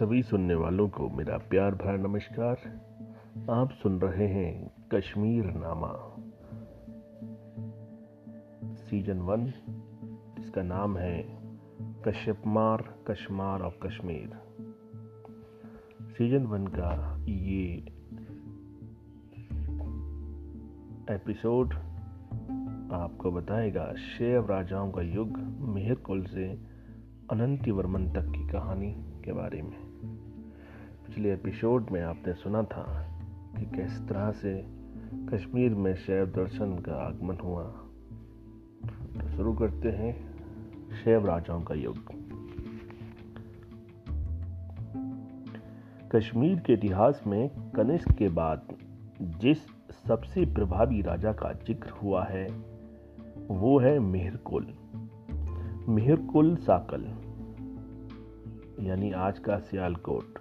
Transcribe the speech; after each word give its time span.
सभी 0.00 0.22
सुनने 0.22 0.54
वालों 0.54 0.88
को 0.88 1.08
मेरा 1.08 1.38
प्यार 1.38 1.74
भरा 1.74 1.96
नमस्कार। 1.96 2.56
आप 3.50 3.70
सुन 3.70 4.00
रहे 4.00 4.26
हैं 4.26 4.70
कश्मीर 4.94 5.44
नामा। 5.44 6.16
सीज़न 8.74 9.18
वन 9.18 9.46
जिसका 10.40 10.62
नाम 10.62 10.96
है 10.96 11.38
कश्यपमार, 12.08 12.94
कश्मार 13.10 13.62
ऑफ़ 13.62 13.86
कश्मीर। 13.86 14.32
सीज़न 16.02 16.46
वन 16.46 16.66
का 16.66 17.16
ये 17.28 17.74
एपिसोड 21.14 21.74
आपको 22.92 23.32
बताएगा 23.32 23.92
शेव 23.92 24.46
राजाओं 24.46 24.90
का 24.90 25.02
युग, 25.02 25.38
मेहर 25.60 25.94
कुल 25.94 26.24
से 26.24 26.46
अनंति 27.30 27.70
वर्मन 27.70 28.10
तक 28.10 28.22
की 28.22 28.48
कहानी 28.48 28.92
के 29.24 29.32
बारे 29.32 29.62
में। 29.62 29.89
पिछले 31.10 31.32
एपिसोड 31.32 31.90
में 31.90 32.02
आपने 32.02 32.32
सुना 32.32 32.62
था 32.62 32.82
कि 33.56 33.64
किस 33.66 34.08
तरह 34.08 34.30
से 34.30 34.52
कश्मीर 35.28 35.74
में 35.74 35.94
शैव 35.94 36.26
दर्शन 36.26 36.72
का 36.78 36.94
आगमन 36.94 37.36
हुआ। 37.36 37.62
तो 39.14 39.28
शुरू 39.36 39.52
करते 39.52 39.88
हैं 39.88 40.12
शैव 41.04 41.26
राजाओं 41.26 41.62
का 41.62 41.74
युग। 41.74 42.12
कश्मीर 46.14 46.60
के 46.60 46.72
इतिहास 46.72 47.22
में 47.26 47.48
कनिष्क 47.70 48.12
के 48.12 48.28
बाद 48.28 48.62
जिस 49.22 49.58
सबसे 50.08 50.44
प्रभावी 50.54 51.02
राजा 51.02 51.32
का 51.32 51.52
ज़िक्र 51.52 51.90
हुआ 51.90 52.24
है, 52.24 52.46
वो 53.50 53.78
है 53.78 53.98
मेहरकुल। 53.98 54.72
मेहरकुल 55.88 56.56
साकल, 56.56 57.04
यानी 58.86 59.12
आज 59.12 59.38
का 59.38 59.58
सियालकोट। 59.58 60.39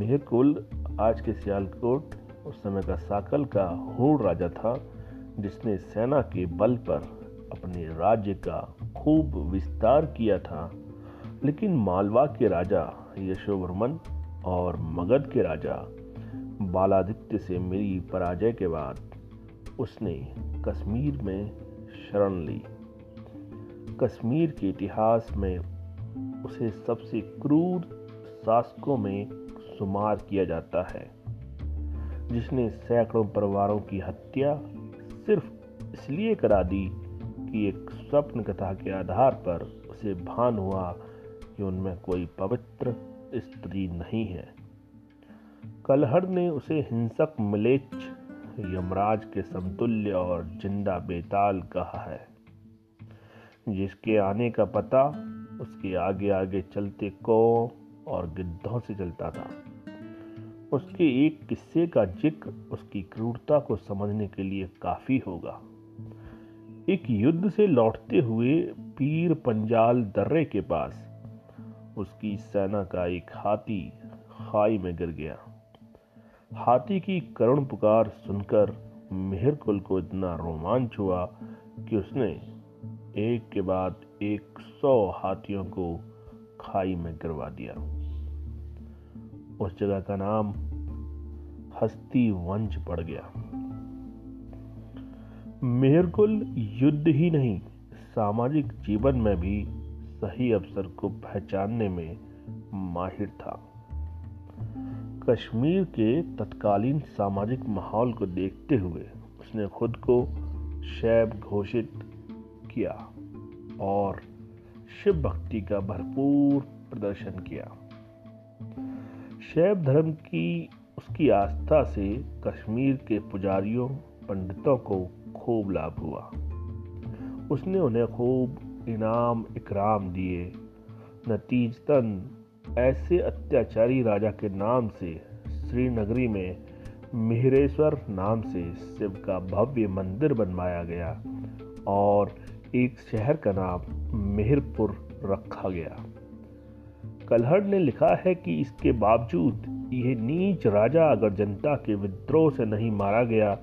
मेहरकुल 0.00 0.66
आज 1.00 1.20
के 1.20 1.32
सियालकोट 1.32 2.14
उस 2.46 2.62
समय 2.62 2.82
का 2.82 2.96
साकल 2.96 3.44
का 3.44 3.64
हूण 3.64 4.22
राजा 4.22 4.48
था, 4.48 4.84
जिसने 5.38 5.78
सेना 5.78 6.22
के 6.22 6.46
बल 6.46 6.76
पर 6.76 6.96
अपने 7.52 7.84
राज्य 7.84 8.34
का 8.34 8.76
खूब 8.96 9.50
विस्तार 9.50 10.06
किया 10.06 10.38
था। 10.38 10.72
लेकिन 11.44 11.74
मालवा 11.74 12.26
के 12.26 12.48
राजा 12.48 13.14
यशोवर्मन 13.18 13.98
और 14.44 14.76
मगध 14.76 15.30
के 15.30 15.42
राजा 15.42 15.88
बालादित्य 16.62 17.38
से 17.38 17.58
मिली 17.58 18.00
पराजय 18.00 18.52
के 18.52 18.68
बाद 18.68 19.00
उसने 19.78 20.34
कश्मीर 20.68 21.22
में 21.22 21.52
शरण 21.90 22.44
ली। 22.44 22.62
कश्मीर 24.02 24.50
के 24.50 24.68
इतिहास 24.68 25.28
में 25.36 25.58
उसे 26.44 26.70
सबसे 26.70 27.20
क्रूर 27.20 28.06
शासकों 28.46 28.96
में 28.96 29.39
शुमार 29.80 30.16
किया 30.28 30.44
जाता 30.44 30.82
है, 30.92 31.10
जिसने 32.28 32.68
सैकड़ों 32.70 33.24
परिवारों 33.26 33.78
की 33.80 33.98
हत्या 33.98 34.54
सिर्फ़ 35.26 35.50
इसलिए 35.94 36.34
करा 36.34 36.62
दी 36.62 36.88
कि 36.90 37.66
एक 37.68 37.90
स्वप्न 37.90 38.42
कथा 38.42 38.72
के 38.74 38.90
आधार 38.90 39.34
पर 39.46 39.62
उसे 39.90 40.14
भान 40.14 40.58
हुआ 40.58 40.90
कि 41.46 41.62
उनमें 41.62 41.96
कोई 42.00 42.26
पवित्र 42.38 42.94
स्त्री 43.36 43.86
नहीं 43.88 44.26
है। 44.26 44.48
कलहड़ 45.86 46.24
ने 46.26 46.48
उसे 46.48 46.80
हिंसक 46.90 47.34
मलेच्छ, 47.40 47.94
यमराज 48.74 49.24
के 49.24 49.42
समतुल्य 49.42 50.12
और 50.12 50.44
ज़िंदा 50.62 50.98
बेताल 50.98 51.62
कहा 51.72 52.04
है, 52.10 52.20
जिसके 53.68 54.16
आने 54.18 54.50
का 54.50 54.64
पता 54.76 55.08
उसके 55.60 55.94
आगे 55.96 56.30
आगे 56.30 56.62
चलते 56.74 57.10
कौ 57.24 57.70
और 58.08 58.30
गिद्धों 58.34 58.80
से 58.80 58.94
चलता 58.94 59.30
था। 59.30 59.48
उसके 60.72 61.26
एक 61.26 61.46
किस्से 61.46 61.86
का 61.86 62.04
ज़िक्र 62.04 62.50
उसकी 62.72 63.02
क्रूरता 63.02 63.58
को 63.58 63.76
समझने 63.76 64.28
के 64.28 64.42
लिए 64.42 64.68
काफ़ी 64.82 65.18
होगा। 65.18 65.60
एक 66.88 67.02
युद्ध 67.10 67.50
से 67.50 67.66
लौटते 67.66 68.18
हुए 68.18 68.60
पीर 68.98 69.34
पंजाल 69.34 70.02
दर्रे 70.02 70.44
के 70.44 70.60
पास, 70.60 71.06
उसकी 71.98 72.36
सेना 72.36 72.84
का 72.84 73.06
एक 73.06 73.30
हाथी 73.34 73.92
खाई 74.30 74.78
में 74.78 74.96
गिर 74.96 75.10
गया। 75.10 75.38
हाथी 76.52 77.00
की 77.00 77.20
करुण 77.20 77.64
पुकार 77.64 78.08
सुनकर 78.08 78.76
मेहरकुल 79.12 79.80
को 79.80 79.98
इतना 79.98 80.34
रोमांच 80.36 80.98
हुआ 80.98 81.24
कि 81.88 81.96
उसने 81.96 82.30
एक 83.18 83.48
के 83.52 83.60
बाद 83.60 84.00
एक 84.22 84.58
सौ 84.58 85.10
हाथियों 85.10 85.64
को 85.64 85.96
खाई 86.60 86.94
में 86.94 87.14
गिरवा 87.14 87.48
दिया। 87.48 87.99
उस 89.60 89.78
जगह 89.78 90.00
का 90.00 90.16
नाम 90.16 90.50
हस्ती 91.82 92.30
वंश 92.30 92.76
पड़ 92.76 93.00
गया। 93.00 93.32
मेहरकुल 95.62 96.54
युद्ध 96.58 97.08
ही 97.08 97.30
नहीं, 97.30 97.60
सामाजिक 97.94 98.66
जीवन 98.66 99.16
में 99.16 99.36
भी 99.36 99.64
सही 100.18 100.52
अवसर 100.52 100.86
को 100.86 101.08
पहचानने 101.08 101.88
में 101.88 102.18
माहिर 102.74 103.28
था। 103.28 103.66
कश्मीर 105.28 105.84
के 105.84 106.22
तत्कालीन 106.22 106.98
सामाजिक 106.98 107.68
माहौल 107.68 108.12
को 108.12 108.26
देखते 108.26 108.76
हुए 108.76 109.06
उसने 109.40 109.66
खुद 109.66 109.96
को 109.96 110.26
शैब 110.82 111.40
घोषित 111.40 111.92
किया 112.74 113.08
और 113.80 114.20
शिव 115.04 115.22
भक्ति 115.22 115.60
का 115.60 115.80
भरपूर 115.80 116.62
प्रदर्शन 116.62 117.30
किया। 117.30 117.76
शैव 119.40 119.74
धर्म 119.74 120.12
की 120.12 120.68
उसकी 120.98 121.28
आस्था 121.28 121.82
से 121.82 122.24
कश्मीर 122.46 122.96
के 122.96 123.18
पुजारियों, 123.18 123.88
पंडितों 124.28 124.76
को 124.76 125.10
खूब 125.36 125.70
लाभ 125.70 125.94
हुआ। 126.00 126.30
उसने 127.50 127.78
उन्हें 127.78 128.06
खूब 128.06 128.58
इनाम, 128.88 129.44
इकराम 129.56 130.08
दिए। 130.08 130.52
नतीजतन 131.28 132.30
ऐसे 132.78 133.18
अत्याचारी 133.18 134.02
राजा 134.02 134.30
के 134.30 134.48
नाम 134.48 134.88
से, 134.88 135.22
श्रीनगरी 135.68 136.28
में 136.28 136.56
मिहरेश्वर 137.14 138.00
नाम 138.08 138.42
से 138.42 138.74
शिव 138.74 139.10
का 139.10 139.38
भव्य 139.38 139.86
मंदिर 139.86 140.34
बनवाया 140.34 140.82
गया 140.82 141.22
और 141.86 142.34
एक 142.74 142.98
शहर 142.98 143.36
का 143.36 143.52
नाम 143.52 143.80
मेहरपुर 144.16 145.08
रखा 145.24 145.68
गया। 145.68 146.04
कलहड़ 147.30 147.62
ने 147.64 147.78
लिखा 147.78 148.14
है 148.26 148.34
कि 148.34 148.60
इसके 148.60 148.92
बावजूद 148.92 149.66
यह 149.92 150.16
नीच 150.20 150.66
राजा 150.66 151.04
अगर 151.12 151.34
जनता 151.34 151.74
के 151.76 151.94
विद्रोह 151.94 152.50
से 152.50 152.64
नहीं 152.64 152.90
मारा 152.90 153.22
गया 153.24 153.54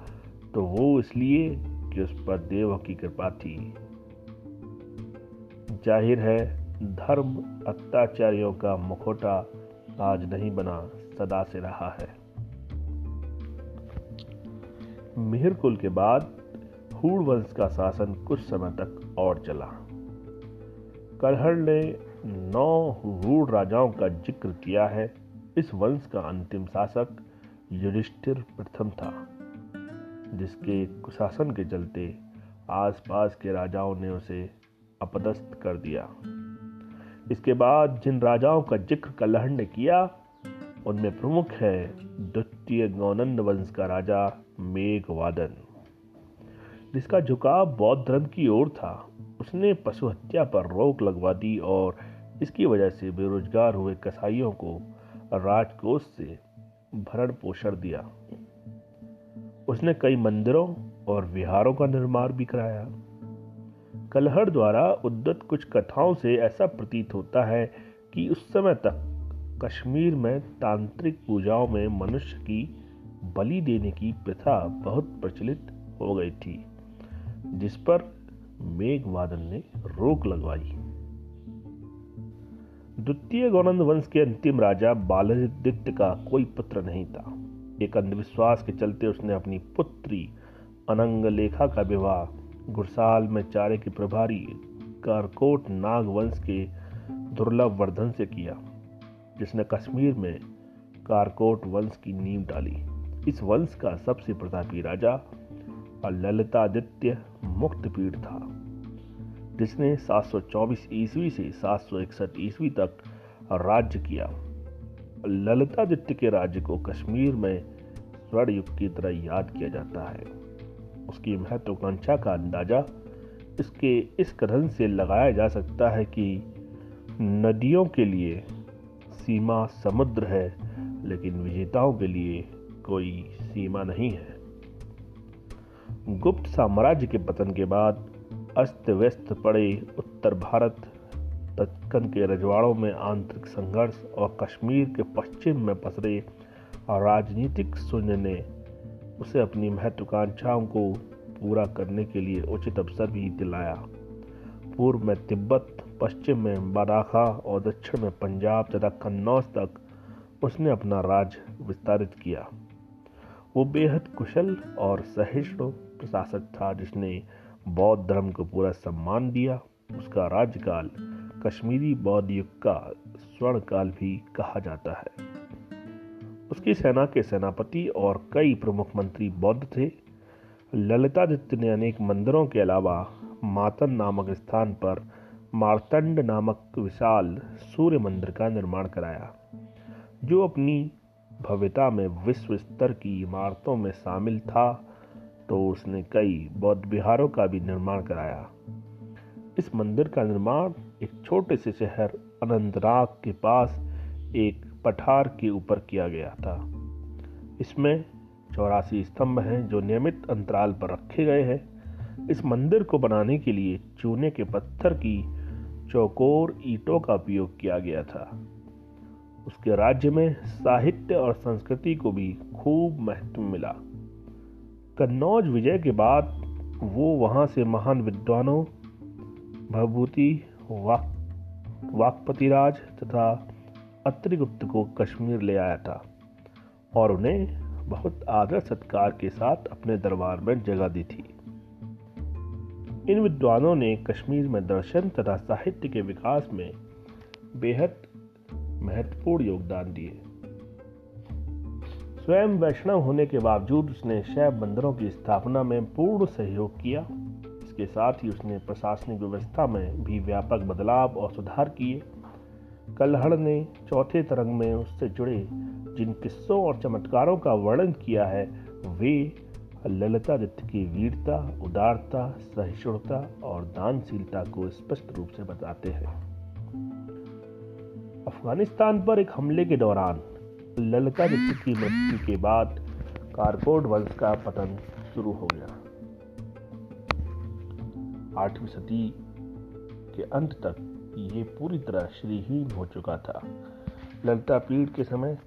तो 0.54 0.64
वो 0.66 1.00
इसलिए 1.00 1.50
कि 1.94 2.02
उस 2.02 2.12
पर 2.28 2.38
देव 2.38 2.76
की 2.78 2.96
कृपा 2.96 3.30
थी। 3.30 3.74
ज़ाहिर 5.86 6.20
है, 6.20 6.38
धर्म 6.96 7.36
अत्याचारियों 7.68 8.54
का 8.54 8.76
मुखोटा 8.78 9.36
आज 10.02 10.34
नहीं 10.34 10.52
बना, 10.52 10.80
सदा 11.18 11.44
से 11.44 11.60
रहा 11.60 11.98
है। 12.02 12.10
मिहिर 15.18 15.54
कुल 15.54 15.76
के 15.76 15.90
बाद 15.90 16.32
हूड़ 16.94 17.22
वंश 17.24 17.54
का 17.54 17.68
शासन 17.68 18.14
कुछ 18.14 18.40
समय 18.40 18.70
तक 18.72 19.16
और 19.18 19.44
चला। 19.48 19.72
कलहड़ 21.22 21.56
ने 21.58 22.07
नौ 22.26 23.02
हूड़ 23.04 23.50
राजाओं 23.52 23.92
का 23.92 24.08
ज़िक्र 24.08 24.50
किया 24.64 24.88
है। 24.88 25.14
इस 25.58 25.74
वंश 25.74 26.06
का 26.06 26.20
अंतिम 26.20 26.66
शासक 26.66 27.16
युधिष्ठिर 27.74 28.44
प्रथम 28.58 28.90
था, 28.90 29.12
जिसके 30.34 30.86
कुशासन 31.02 31.52
के 31.52 31.66
चलते 31.66 32.14
आसपास 32.72 33.36
के 33.36 33.52
राजाओं 33.52 33.96
ने 33.96 34.10
उसे 34.10 34.50
अपदस्थ 35.02 35.54
कर 35.62 35.78
दिया। 35.78 36.08
इसके 37.32 37.54
बाद 37.54 38.00
जिन 38.04 38.22
राजाओं 38.22 38.62
का 38.62 38.78
ज़िक्र 38.78 39.12
कलहड़ 39.12 39.50
ने 39.50 39.66
किया, 39.66 40.10
उनमें 40.88 41.20
प्रमुख 41.20 41.52
है 41.52 41.88
द्वितीय 42.32 42.88
गौनंद 42.88 43.40
वंश 43.40 43.70
का 43.70 43.86
राजा 43.86 44.26
मेघवादन, 44.60 45.56
जिसका 46.94 47.20
झुकाव 47.20 47.76
बौद्ध 47.76 48.04
धर्म 48.08 48.26
की 48.26 48.48
ओर 48.48 48.70
था। 48.70 48.94
उसने 49.40 49.74
पशु 49.74 50.08
हत्या 50.08 50.44
पर 50.44 50.68
रोक 50.68 51.02
लगवा 51.02 51.34
दी 51.34 51.58
और 51.58 51.96
इसकी 52.42 52.66
वजह 52.66 52.90
से 52.90 53.12
बेरोजगार 53.12 53.76
हुए 53.76 53.96
कसाईयों 53.96 54.52
को 54.52 54.96
राजकोष 55.34 56.02
से 56.02 56.40
भरण 56.94 57.32
पोषण 57.32 57.80
दिया। 57.80 58.10
उसने 59.68 59.94
कई 59.94 60.16
मंदिरों 60.16 60.76
और 61.08 61.26
विहारों 61.26 61.74
का 61.74 61.86
निर्माण 61.86 62.34
भी 62.34 62.46
कराया। 62.46 62.88
कलहड़ 64.12 64.50
द्वारा 64.50 64.94
उद्दत 64.94 65.40
कुछ 65.50 65.64
कथाओं 65.64 66.14
से 66.14 66.36
ऐसा 66.36 66.66
प्रतीत 66.66 67.14
होता 67.14 67.46
है 67.46 67.72
कि 68.14 68.30
उस 68.30 68.54
समय 68.54 68.76
तक 68.76 69.14
कश्मीर 69.64 70.16
में 70.16 70.40
तांत्रिक 70.40 71.20
पूजाओं 71.28 71.68
में 71.68 71.88
मनुष्य 71.88 72.38
की 72.38 72.76
बलि 73.24 73.62
देने 73.62 73.92
की 73.92 74.14
प्रथा 74.14 74.68
बहुत 74.68 75.18
प्रचलित 75.22 75.68
हो 76.02 76.16
गई 76.16 76.32
थी, 76.32 76.66
जिस 77.46 77.78
पर 77.78 78.17
मेघवादन 78.62 79.40
ने 79.40 79.58
रोक 79.78 80.26
लगवाई। 80.26 80.72
द्वितीय 83.00 83.50
गौनंद 83.50 83.82
वंश 83.82 84.08
के 84.08 84.20
अंतिम 84.20 84.60
राजा 84.60 84.94
बालादित्य 84.94 85.92
का 85.92 86.26
कोई 86.30 86.46
पुत्र 86.46 86.82
नहीं 86.82 87.06
था। 87.06 87.34
एक 87.82 87.98
अंधविश्वास 87.98 88.64
के 88.64 88.72
चलते 88.72 89.08
उसने 89.08 89.34
अपनी 89.34 89.58
पुत्री 89.58 90.30
अनंग 90.90 91.26
लेखा 91.26 91.68
का 91.68 91.82
विवाह 91.82 92.48
गुरसाल 92.74 93.24
में 93.24 93.44
चारे 93.44 93.78
के 93.78 93.90
प्रभारी 93.90 94.48
कारकोट 95.04 95.70
नाग 95.70 96.06
वंश 96.06 96.40
के 96.40 96.66
दुर्लभ 97.10 97.78
वर्धन 97.80 98.12
से 98.12 98.26
किया, 98.26 98.58
जिसने 99.40 99.64
कश्मीर 99.64 100.14
में 100.14 100.40
कारकोट 101.06 101.68
वंश 101.68 101.98
की 102.04 102.14
नींव 102.14 102.42
डाली। 102.42 102.78
इस 103.30 103.44
वंश 103.44 103.76
का 103.76 103.96
सबसे 103.96 104.34
प्रतापी 104.34 104.82
राजा 104.82 105.16
ललितादित्य 106.10 107.18
मुक्त 107.44 107.88
पीठ 107.88 108.16
था। 108.16 108.40
जिसने 109.56 109.96
724 109.96 110.90
ईस्वी 110.94 111.30
से 111.30 111.52
761 111.52 112.34
ईस्वी 112.40 112.70
तक 112.70 112.98
राज्य 113.52 114.00
किया। 114.00 114.26
ललितादित्य 115.28 116.14
के 116.14 116.30
राज्य 116.30 116.62
को 116.62 116.78
कश्मीर 116.78 117.36
में 117.36 117.66
स्वर्ण 118.30 118.52
युग 118.52 118.78
की 118.78 118.90
तरह 118.90 119.26
याद 119.26 119.52
किया 119.52 119.70
जाता 119.70 120.10
है। 120.10 120.24
उसकी 121.10 121.38
महत्वाकांक्षा 121.38 122.18
का 122.18 122.34
अंदाज़ा 122.34 122.86
इसके 123.60 124.00
इस 124.00 124.34
कथन 124.34 124.68
से 124.68 124.88
लगाया 124.88 125.32
जा 125.32 125.48
सकता 125.48 125.90
है 125.90 126.06
कि 126.06 126.54
नदियों 127.22 127.86
के 127.86 128.06
लिए 128.06 128.44
सीमा 129.12 129.66
समुद्र 129.66 130.26
है, 130.26 130.56
लेकिन 131.08 131.34
विजेताओं 131.34 131.94
के 131.94 132.08
लिए 132.08 132.50
कोई 132.86 133.30
सीमा 133.42 133.84
नहीं 133.84 134.12
है। 134.12 134.37
गुप्त 136.10 136.50
साम्राज्य 136.50 137.08
के 137.08 137.18
पतन 137.18 137.52
के 137.52 137.66
बाद 137.66 138.06
अस्त 138.58 138.90
व्यस्त 138.90 139.34
पड़े 139.34 139.88
उत्तर 139.98 140.34
भारत, 140.34 140.76
दक्कन 141.60 142.00
के 142.00 142.26
रजवाड़ों 142.26 142.74
में 142.74 142.94
आंतरिक 142.94 143.46
संघर्ष 143.46 144.06
और 144.18 144.38
कश्मीर 144.44 144.90
के 144.90 145.04
पश्चिम 145.04 145.66
में 145.66 145.76
पसरे 145.76 146.24
राजनीतिक 146.90 147.76
शून्य 147.76 148.18
ने 148.18 148.46
उसे 149.20 149.40
अपनी 149.40 149.70
महत्वाकांक्षाओं 149.70 150.66
को 150.66 150.94
पूरा 151.42 151.66
करने 151.66 152.06
के 152.06 152.22
लिए 152.22 152.42
उचित 152.42 152.80
अवसर 152.80 153.12
भी 153.12 153.30
दिलाया। 153.30 153.84
पूर्व 154.78 155.00
में 155.00 155.28
तिब्बत, 155.28 155.78
पश्चिम 156.02 156.44
में 156.44 156.74
बराखा 156.74 157.24
और 157.24 157.62
दक्षिण 157.62 158.02
में 158.02 158.12
पंजाब 158.12 158.66
तथा 158.76 158.90
कन्नौज 158.90 159.44
तक 159.44 159.70
उसने 160.44 160.70
अपना 160.70 161.00
राज 161.00 161.38
विस्तारित 161.62 162.14
किया। 162.24 162.48
वो 163.58 163.66
बेहद 163.66 164.08
कुशल 164.08 164.56
और 164.80 165.02
सहिष्णु 165.02 165.70
प्रशासक 165.70 166.40
था 166.40 166.74
जिसने 166.74 167.24
बौद्ध 167.68 168.10
धर्म 168.10 168.32
को 168.32 168.44
पूरा 168.46 168.72
सम्मान 168.72 169.32
दिया। 169.32 169.60
उसका 169.98 170.28
राज्यकाल 170.28 170.90
कश्मीरी 171.46 171.96
बौद्ध 171.96 172.32
युग 172.32 172.48
का 172.48 172.94
स्वर्ण 173.18 173.60
काल 173.60 173.90
भी 173.90 174.24
कहा 174.36 174.60
जाता 174.60 174.92
है। 174.92 175.26
उसकी 176.52 176.74
सेना 176.74 177.06
के 177.06 177.24
सेनापति 177.24 177.88
और 177.88 178.30
कई 178.34 178.54
प्रमुख 178.56 178.96
मंत्री 178.96 179.30
बौद्ध 179.30 179.68
थे। 179.78 179.92
ललितादित्य 180.76 181.58
ने 181.58 181.70
अनेक 181.70 182.02
मंदिरों 182.02 182.48
के 182.48 182.60
अलावा 182.60 183.12
मातन 183.44 183.92
नामक 183.92 184.30
स्थान 184.30 184.74
पर 184.74 185.08
मार्तंड 185.56 186.20
नामक 186.20 186.72
विशाल 186.78 187.42
सूर्य 187.58 187.98
मंदिर 187.98 188.32
का 188.32 188.50
निर्माण 188.50 188.88
कराया, 188.88 189.34
जो 190.24 190.48
अपनी 190.48 190.92
भव्यता 191.42 191.90
में 191.90 192.08
विश्व 192.08 192.58
स्तर 192.58 192.94
की 192.94 193.22
इमारतों 193.22 193.76
में 193.76 193.92
शामिल 193.92 194.40
था 194.40 194.84
तो 195.50 195.68
उसने 195.70 196.04
कई 196.04 196.50
बौद्ध 196.54 196.86
विहारों 196.86 197.28
का 197.28 197.48
भी 197.48 197.60
निर्माण 197.60 198.02
कराया। 198.02 198.50
इस 199.60 199.76
मंदिर 199.76 200.08
का 200.08 200.24
निर्माण 200.24 200.74
एक 201.04 201.12
छोटे 201.26 201.58
से 201.58 201.72
शहर 201.72 202.10
अनंतनाग 202.44 203.08
के 203.08 203.32
पास 203.32 203.80
एक 204.36 204.66
पठार 204.86 205.28
के 205.28 205.50
ऊपर 205.50 205.80
किया 205.80 206.08
गया 206.08 206.30
था। 206.30 206.56
इसमें 207.62 208.06
चौरासी 208.56 209.04
स्तंभ 209.04 209.40
हैं 209.40 209.68
जो 209.68 209.80
नियमित 209.80 210.30
अंतराल 210.30 210.74
पर 210.74 210.92
रखे 210.94 211.26
गए 211.26 211.44
हैं। 211.44 211.78
इस 212.30 212.46
मंदिर 212.46 212.84
को 212.84 213.00
बनाने 213.00 213.38
के 213.40 213.52
लिए 213.52 213.80
चूने 214.00 214.32
के 214.32 214.44
पत्थर 214.44 214.94
की 214.94 215.24
चौकोर 215.92 216.58
ईटों 216.66 217.00
का 217.00 217.14
उपयोग 217.14 217.60
किया 217.60 217.80
गया 217.80 218.04
था। 218.04 218.30
उसके 219.48 219.76
राज्य 219.76 220.10
में 220.10 220.36
साहित्य 220.46 221.16
और 221.16 221.34
संस्कृति 221.34 221.96
को 221.96 222.12
भी 222.12 222.34
खूब 222.34 223.00
महत्व 223.00 223.42
मिला। 223.42 223.76
कन्नौज 224.98 225.48
विजय 225.48 225.78
के 225.78 225.92
बाद 225.92 226.44
वो 226.84 227.16
वहाँ 227.16 227.46
से 227.48 227.64
महान 227.64 228.02
विद्वानों 228.02 228.64
भभूति 229.72 230.44
वाक, 230.72 231.14
वाकपतिराज 231.94 232.76
तथा 232.76 233.48
अत्रिगुप्त 234.08 234.66
को 234.66 234.84
कश्मीर 234.84 235.42
ले 235.42 235.56
आया 235.56 235.78
था 235.78 236.04
और 236.96 237.12
उन्हें 237.12 237.68
बहुत 237.90 238.26
आदर 238.30 238.60
सत्कार 238.60 239.18
के 239.22 239.30
साथ 239.30 239.56
अपने 239.72 239.98
दरबार 239.98 240.40
में 240.40 240.64
जगह 240.64 240.88
दी 240.88 241.04
थी। 241.04 241.24
इन 243.10 243.20
विद्वानों 243.20 243.76
ने 243.76 243.96
कश्मीर 243.96 244.48
में 244.48 244.68
दर्शन 244.68 245.10
तथा 245.10 245.38
साहित्य 245.38 245.88
के 245.88 246.02
विकास 246.02 246.50
में 246.54 246.72
बेहद 247.56 247.96
महत्वपूर्ण 248.82 249.44
योगदान 249.44 249.94
दिए। 249.94 250.22
स्वयं 252.26 252.48
वैष्णव 252.48 253.00
होने 253.00 253.26
के 253.26 253.40
बावजूद 253.40 253.90
उसने 253.90 254.22
शैव 254.22 254.52
बंदरों 254.52 254.94
की 254.94 255.10
स्थापना 255.10 255.64
में 255.64 255.86
पूर्ण 255.86 256.26
सहयोग 256.26 256.82
किया। 256.82 257.08
इसके 257.64 257.86
साथ 257.86 258.14
ही 258.14 258.30
उसने 258.30 258.58
प्रशासनिक 258.58 259.20
व्यवस्था 259.20 259.68
में 259.68 260.04
भी 260.04 260.20
व्यापक 260.20 260.58
बदलाव 260.58 261.10
और 261.10 261.32
सुधार 261.32 261.70
किए। 261.70 262.02
कलहड़ 262.98 263.38
ने 263.38 263.68
चौथे 263.90 264.24
तरंग 264.24 264.54
में 264.54 264.74
उससे 264.74 265.10
जुड़े 265.10 265.48
जिन 265.98 266.14
किस्सों 266.14 266.64
और 266.64 266.78
चमत्कारों 266.78 267.38
का 267.38 267.54
वर्णन 267.54 267.92
किया 267.92 268.26
है, 268.26 268.46
वे 268.88 269.34
ललितादित्य 269.88 270.68
की 270.68 270.86
वीरता, 270.86 271.60
उदारता, 271.64 272.30
सहिष्णुता 272.30 273.30
और 273.44 273.66
दानशीलता 273.66 274.44
को 274.44 274.70
स्पष्ट 274.70 275.18
रूप 275.18 275.28
से 275.28 275.44
बताते 275.44 275.90
हैं। 275.90 276.28
अफ़गानिस्तान 278.28 279.02
पर 279.02 279.20
एक 279.20 279.32
हमले 279.36 279.66
के 279.66 279.78
दौरान 279.78 280.22
ललितादित्य 280.80 281.54
की 281.66 281.72
मृत्यु 281.72 282.28
के 282.28 282.38
बाद 282.38 282.80
कारकोट 283.36 283.84
वंश 283.84 284.16
का 284.16 284.34
पतन 284.34 284.78
शुरू 285.14 285.32
हो 285.32 285.48
गया। 285.54 285.68
आठवीं 288.44 288.68
सदी 288.68 289.14
के 290.16 290.24
अंत 290.24 290.54
तक 290.54 290.76
ये 291.18 291.44
पूरी 291.44 291.80
तरह 291.80 292.06
श्रीहीन 292.06 292.72
हो 292.72 292.86
चुका 292.86 293.18
था। 293.18 293.42
ललिता 294.26 294.58
पीढ़ 294.58 294.90
के 294.90 295.04
समय 295.04 295.38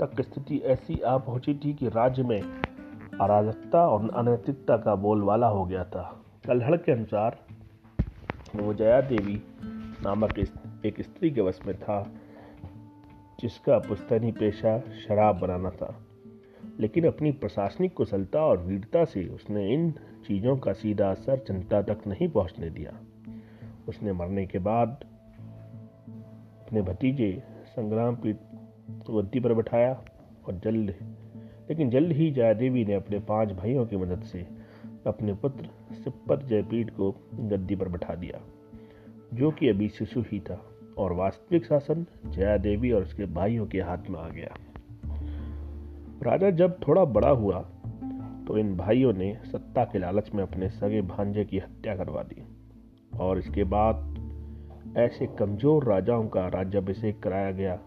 तक 0.00 0.20
स्थिति 0.20 0.58
ऐसी 0.58 1.00
आ 1.00 1.16
पहुँची 1.18 1.54
थी 1.54 1.74
कि 1.74 1.88
राज्य 1.88 2.22
में 2.22 2.42
अराजकता 3.20 3.86
और 3.86 4.10
अनैतिकता 4.10 4.76
का 4.76 4.94
बोलबाला 4.94 5.46
हो 5.46 5.64
गया 5.64 5.84
था। 5.84 6.24
कलहड़ 6.46 6.76
के 6.76 6.92
अनुसार 6.92 7.38
वो 8.56 8.74
जया 8.74 9.00
देवी 9.00 9.42
नामक 10.02 10.38
एक 10.86 11.00
स्त्री 11.00 11.30
के 11.30 11.40
वश 11.40 11.60
में 11.66 11.78
था, 11.78 12.12
जिसका 13.40 13.78
पुस्तैनी 13.78 14.32
पेशा 14.32 14.78
शराब 14.78 15.38
बनाना 15.38 15.70
था। 15.70 16.04
लेकिन 16.80 17.04
अपनी 17.04 17.32
प्रशासनिक 17.32 17.94
कुशलता 17.94 18.44
और 18.44 18.58
वीरता 18.58 19.04
से 19.04 19.26
उसने 19.26 19.74
इन 19.74 19.90
चीज़ों 20.26 20.56
का 20.56 20.72
सीधा 20.72 21.10
असर 21.10 21.44
जनता 21.48 21.82
तक 21.82 22.06
नहीं 22.06 22.28
पहुँचने 22.28 22.70
दिया। 22.70 23.00
उसने 23.88 24.12
मरने 24.12 24.46
के 24.46 24.58
बाद 24.58 25.04
अपने 26.66 26.82
भतीजे 26.82 27.42
संग्राम 27.66 28.16
पीठ 28.16 28.36
गद्दी 29.10 29.40
पर 29.40 29.54
बैठाया 29.54 30.04
और 30.46 30.60
जल्द, 30.64 30.90
लेकिन 31.70 31.90
जल्द 31.90 32.12
ही 32.12 32.30
जयादेवी 32.30 32.84
ने 32.84 32.94
अपने 32.94 33.18
पाँच 33.18 33.52
भाइयों 33.52 33.86
की 33.86 33.96
मदद 33.96 34.22
से 34.22 34.46
अपने 35.06 35.34
पुत्र 35.34 35.68
सिप्पत 35.94 36.44
जयपीठ 36.44 36.90
को 36.90 37.14
गद्दी 37.34 37.76
पर 37.76 37.88
बैठा 37.88 38.14
दिया। 38.14 38.40
जो 39.34 39.50
कि 39.50 39.68
अभी 39.68 39.88
शिशु 39.88 40.20
ही 40.22 40.40
था 40.40 40.60
और 40.98 41.12
वास्तविक 41.12 41.64
शासन 41.64 42.06
जया 42.26 42.56
देवी 42.56 42.90
और 42.92 43.02
उसके 43.02 43.24
भाइयों 43.24 43.66
के 43.66 43.80
हाथ 43.80 44.10
में 44.10 44.18
आ 44.20 44.28
गया। 44.28 44.54
राजा 46.22 46.50
जब 46.50 46.78
थोड़ा 46.88 47.04
बड़ा 47.04 47.30
हुआ 47.30 47.60
तो 48.46 48.56
इन 48.58 48.76
भाइयों 48.76 49.12
ने 49.12 49.32
सत्ता 49.44 49.84
के 49.84 49.98
लालच 49.98 50.30
में 50.34 50.42
अपने 50.42 50.68
सगे 50.68 51.02
भांजे 51.02 51.44
की 51.44 51.58
हत्या 51.58 51.96
करवा 51.96 52.22
दी 52.22 52.42
और 53.18 53.38
इसके 53.38 53.64
बाद 53.64 54.94
ऐसे 54.96 55.26
कमज़ोर 55.38 55.84
राजाओं 55.84 56.26
का 56.28 56.46
राज्याभिषेक 56.48 57.20
कराया 57.22 57.50
गया, 57.50 57.78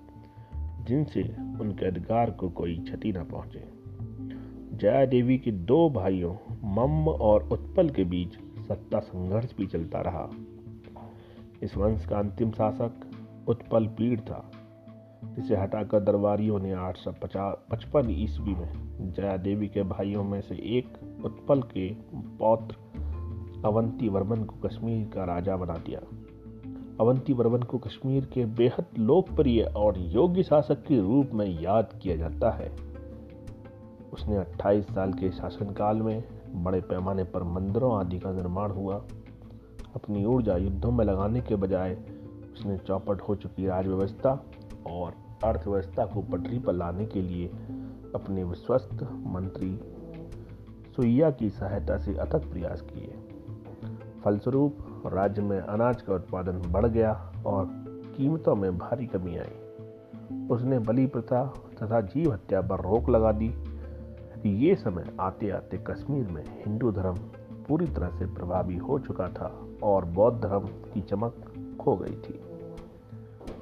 जिनसे 0.87 1.21
उनके 1.61 1.85
अधिकार 1.85 2.31
को 2.31 2.49
कोई 2.49 2.75
क्षति 2.77 3.11
न 3.11 3.23
पहुँचे। 3.23 3.63
जया 4.77 5.05
देवी 5.05 5.37
के 5.37 5.51
दो 5.51 5.89
भाइयों 5.89 6.33
मम्म 6.75 7.09
और 7.09 7.49
उत्पल 7.49 7.89
के 7.89 8.03
बीच 8.03 8.37
सत्ता 8.67 8.99
संघर्ष 8.99 9.55
भी 9.57 9.67
चलता 9.67 10.01
रहा। 10.01 10.29
इस 11.63 11.77
वंश 11.77 12.05
का 12.05 12.19
अंतिम 12.19 12.51
शासक 12.51 12.91
उत्पल 13.47 13.87
पीड़ 13.87 14.19
था, 14.19 14.51
जिसे 15.25 15.55
हटाकर 15.55 15.99
दरबारियों 15.99 16.59
ने 16.59 16.73
आठ 16.73 16.97
सौ 16.97 17.11
पचपन 17.11 18.09
ईस्वी 18.09 18.55
में 18.55 19.11
जया 19.11 19.37
देवी 19.37 19.67
के 19.67 19.83
भाइयों 19.83 20.23
में 20.23 20.41
से 20.41 20.55
एक 20.77 20.97
उत्पल 21.25 21.61
के 21.61 21.89
पौत्र 22.37 22.75
अवंती 23.65 24.09
वर्मन 24.09 24.43
को 24.43 24.67
कश्मीर 24.67 25.07
का 25.07 25.23
राजा 25.23 25.55
बना 25.57 25.73
दिया। 25.73 25.99
अवंती 27.01 27.33
वर्मन 27.33 27.63
को 27.63 27.77
कश्मीर 27.77 28.25
के 28.25 28.45
बेहद 28.45 28.85
लोकप्रिय 28.99 29.63
और 29.63 29.97
योग्य 29.97 30.43
शासक 30.43 30.83
के 30.83 31.01
रूप 31.01 31.29
में 31.33 31.47
याद 31.61 31.99
किया 32.01 32.15
जाता 32.15 32.51
है। 32.51 32.71
उसने 34.13 34.37
28 34.37 34.85
साल 34.85 35.13
के 35.13 35.31
शासनकाल 35.31 36.01
में 36.01 36.23
बड़े 36.55 36.81
पैमाने 36.81 37.23
पर 37.23 37.43
मंदिरों 37.43 37.99
आदि 37.99 38.19
का 38.19 38.31
निर्माण 38.31 38.71
हुआ। 38.71 39.01
अपनी 39.95 40.25
ऊर्जा 40.25 40.55
युद्धों 40.55 40.91
में 40.91 41.05
लगाने 41.05 41.41
के 41.41 41.55
बजाय 41.55 41.97
उसने 42.53 42.77
चौपट 42.77 43.21
हो 43.21 43.35
चुकी 43.35 43.67
राज 43.67 43.87
व्यवस्था 43.87 44.45
और 44.91 45.13
अर्थव्यवस्था 45.43 46.05
को 46.05 46.21
पटरी 46.21 46.59
पर 46.59 46.73
लाने 46.73 47.05
के 47.05 47.21
लिए 47.21 47.47
अपने 48.15 48.43
विश्वस्त 48.43 49.03
मंत्री 49.03 49.79
सुइया 50.95 51.31
की 51.31 51.49
सहायता 51.49 51.97
से 51.97 52.17
अथक 52.17 52.51
प्रयास 52.51 52.81
किए। 52.81 53.13
फलस्वरूप, 54.23 54.77
राज्य 55.05 55.41
में 55.41 55.59
अनाज 55.59 56.01
का 56.01 56.15
उत्पादन 56.15 56.71
बढ़ 56.71 56.85
गया 56.85 57.31
और 57.45 57.69
कीमतों 58.17 58.55
में 58.55 58.77
भारी 58.77 59.07
कमी 59.07 59.37
आई। 59.37 60.47
उसने 60.47 60.79
बलि 60.79 61.05
प्रथा 61.05 61.53
तथा 61.83 62.01
जीव 62.01 62.33
हत्या 62.33 62.61
पर 62.61 62.79
रोक 62.79 63.09
लगा 63.09 63.31
दी। 63.31 63.53
ये 64.45 64.75
समय 64.75 65.05
आते 65.19 65.49
आते 65.49 65.77
कश्मीर 65.77 66.27
में 66.27 66.43
हिंदू 66.65 66.91
धर्म 66.91 67.15
पूरी 67.67 67.85
तरह 67.85 68.07
से 68.07 68.25
प्रभावी 68.25 68.77
हो 68.77 68.99
चुका 68.99 69.27
था। 69.27 69.67
और 69.83 70.05
बौद्ध 70.05 70.41
धर्म 70.41 70.67
की 70.67 71.01
चमक 71.01 71.33
खो 71.79 71.95
गई 71.95 72.15
थी। 72.15 72.41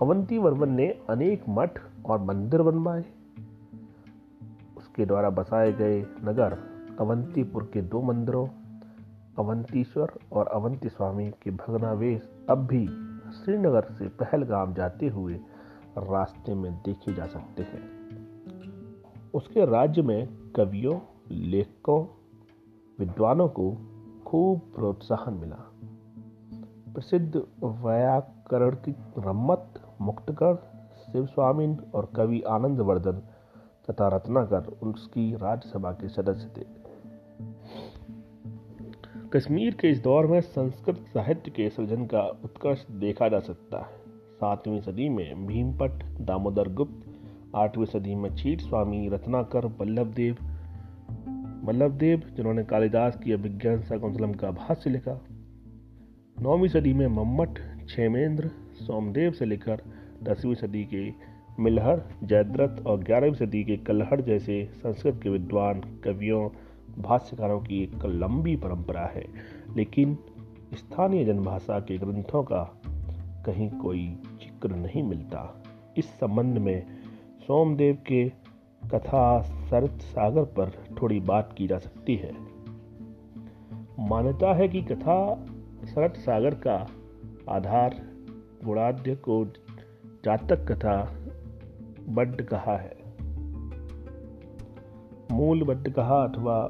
अवंती 0.02 0.38
वर्मन 0.38 0.70
ने 0.70 0.88
अनेक 1.10 1.44
मठ 1.50 1.82
और 2.06 2.22
मंदिर 2.22 2.62
बनवाए। 2.62 3.06
उसके 4.78 5.06
द्वारा 5.06 5.30
बसाए 5.30 5.74
गए 5.74 6.02
नगर 6.02 6.58
अवंतीपुर 7.00 7.70
के 7.74 7.82
दो 7.82 8.02
मंदिरों, 8.02 8.48
अवंतीश्वर 9.40 10.12
और 10.32 10.48
अवंती 10.48 10.90
स्वामी 10.90 11.30
के 11.30 11.52
भगनावेश 11.52 12.30
अब 12.50 12.58
भी 12.58 12.88
श्रीनगर 13.32 13.82
से 13.82 14.08
पहलगाम 14.08 14.74
जाते 14.74 15.08
हुए 15.08 15.34
रास्ते 15.98 16.54
में 16.54 16.74
देखे 16.74 17.14
जा 17.14 17.26
सकते 17.26 17.64
हैं। 17.64 18.00
उसके 19.34 19.66
राज्य 19.66 20.02
में 20.02 20.28
कवियों, 20.56 21.00
लेखकों, 21.32 22.06
विद्वानों 23.00 23.48
को 23.48 23.78
खूब 24.26 24.60
प्रोत्साहन 24.76 25.34
मिला। 25.34 25.69
प्रसिद्ध 26.94 27.36
व्याकरण 27.64 28.76
की 28.76 28.92
रम्मत 29.18 29.74
मुक्तकर 30.02 30.56
शिव 31.06 31.26
स्वामीन 31.26 31.78
और 31.96 32.12
कवि 32.16 32.42
आनंद 32.42 32.80
वर्धन 32.80 33.22
तथा 33.90 34.08
रत्नाकर 34.08 34.66
उसकी 34.66 35.36
राज्यसभा 35.36 35.92
के 35.92 36.10
सदस्य 36.10 36.50
थे। 36.58 36.80
कश्मीर 39.34 39.74
के 39.74 39.88
इस 39.88 40.04
दौर 40.04 40.28
में 40.28 40.42
संस्कृत 40.42 40.98
साहित्य 40.98 41.52
के 41.52 41.70
सृजन 41.70 42.06
का 42.06 42.22
उत्कर्ष 42.22 42.88
देखा 42.88 43.28
जा 43.28 43.40
सकता 43.40 43.78
है। 43.78 44.00
सातवीं 44.40 44.82
सदी 44.82 45.10
में 45.10 45.48
भीमपट, 45.48 46.04
दामोदर 46.22 46.74
गुप्त, 46.74 47.06
आठवीं 47.56 47.86
सदी 47.86 48.16
में 48.16 48.36
चीट 48.36 48.62
स्वामी, 48.62 49.10
रत्नाकर, 49.10 49.66
वल्लभ 49.66 50.08
देव 50.08 50.38
वल्लभ 51.64 51.92
देव, 51.92 52.20
जिन्होंने 52.36 52.64
कालिदास 52.64 53.20
की 53.20 53.32
अभिज्ञान 53.32 53.82
शकुंतलम 53.82 54.34
का 54.34 54.52
भाष्य 54.52 54.90
लिखा 54.90 55.12
नौवीं 56.42 56.68
सदी 56.68 56.94
में 56.94 57.08
मम्मट, 57.08 57.60
क्षेमेंद्र, 57.86 58.48
सोमदेव 58.74 59.32
से 59.32 59.46
लेकर 59.46 59.82
दसवीं 60.24 60.56
सदी 60.56 60.84
के 60.94 61.14
मिलहर 61.64 62.02
जयद्रथ 62.24 62.86
और 62.86 63.00
ग्यारहवीं 63.00 63.34
सदी 63.34 63.64
के 63.64 63.78
कलहड़ 63.78 64.22
जैसे 64.22 64.70
संस्कृत 64.74 65.20
के 65.24 65.30
विद्वान, 65.30 65.82
कवियों, 66.04 66.50
भाष्यकारों 67.02 67.60
की 67.60 67.84
एक 67.84 68.06
लंबी 68.06 68.56
परंपरा 68.56 69.06
है। 69.06 69.26
लेकिन 69.76 70.18
स्थानीय 70.74 71.26
जनभाषा 71.26 71.80
के 71.80 71.98
ग्रंथों 71.98 72.44
का 72.44 72.82
कहीं 73.46 73.70
कोई 73.70 74.08
ज़िक्र 74.24 74.76
नहीं 74.76 75.04
मिलता। 75.04 75.64
इस 75.98 76.06
संबंध 76.06 76.58
में 76.58 76.84
सोमदेव 77.48 77.98
के 78.08 78.30
कथा 78.92 79.42
सरत 79.42 80.02
सागर 80.02 80.44
पर 80.44 80.70
थोड़ी 81.02 81.20
बात 81.20 81.54
की 81.58 81.68
जा 81.68 81.78
सकती 81.78 82.16
है। 82.16 82.32
मान्यता 84.00 84.54
है 84.54 84.68
कि 84.68 84.82
कथा 84.82 85.46
सरत 85.86 86.14
सागर 86.18 86.56
का 86.56 86.88
आधार 87.50 87.96
गुणाद्य 88.66 89.16
को 89.16 89.46
जातक 90.26 90.72
कथा 90.72 91.16
बड्ड 92.10 92.42
कहा 92.42 92.78
है। 92.78 92.98
मूल 95.32 95.64
बड्ड 95.64 95.94
कहा 95.94 96.24
अथवा 96.24 96.70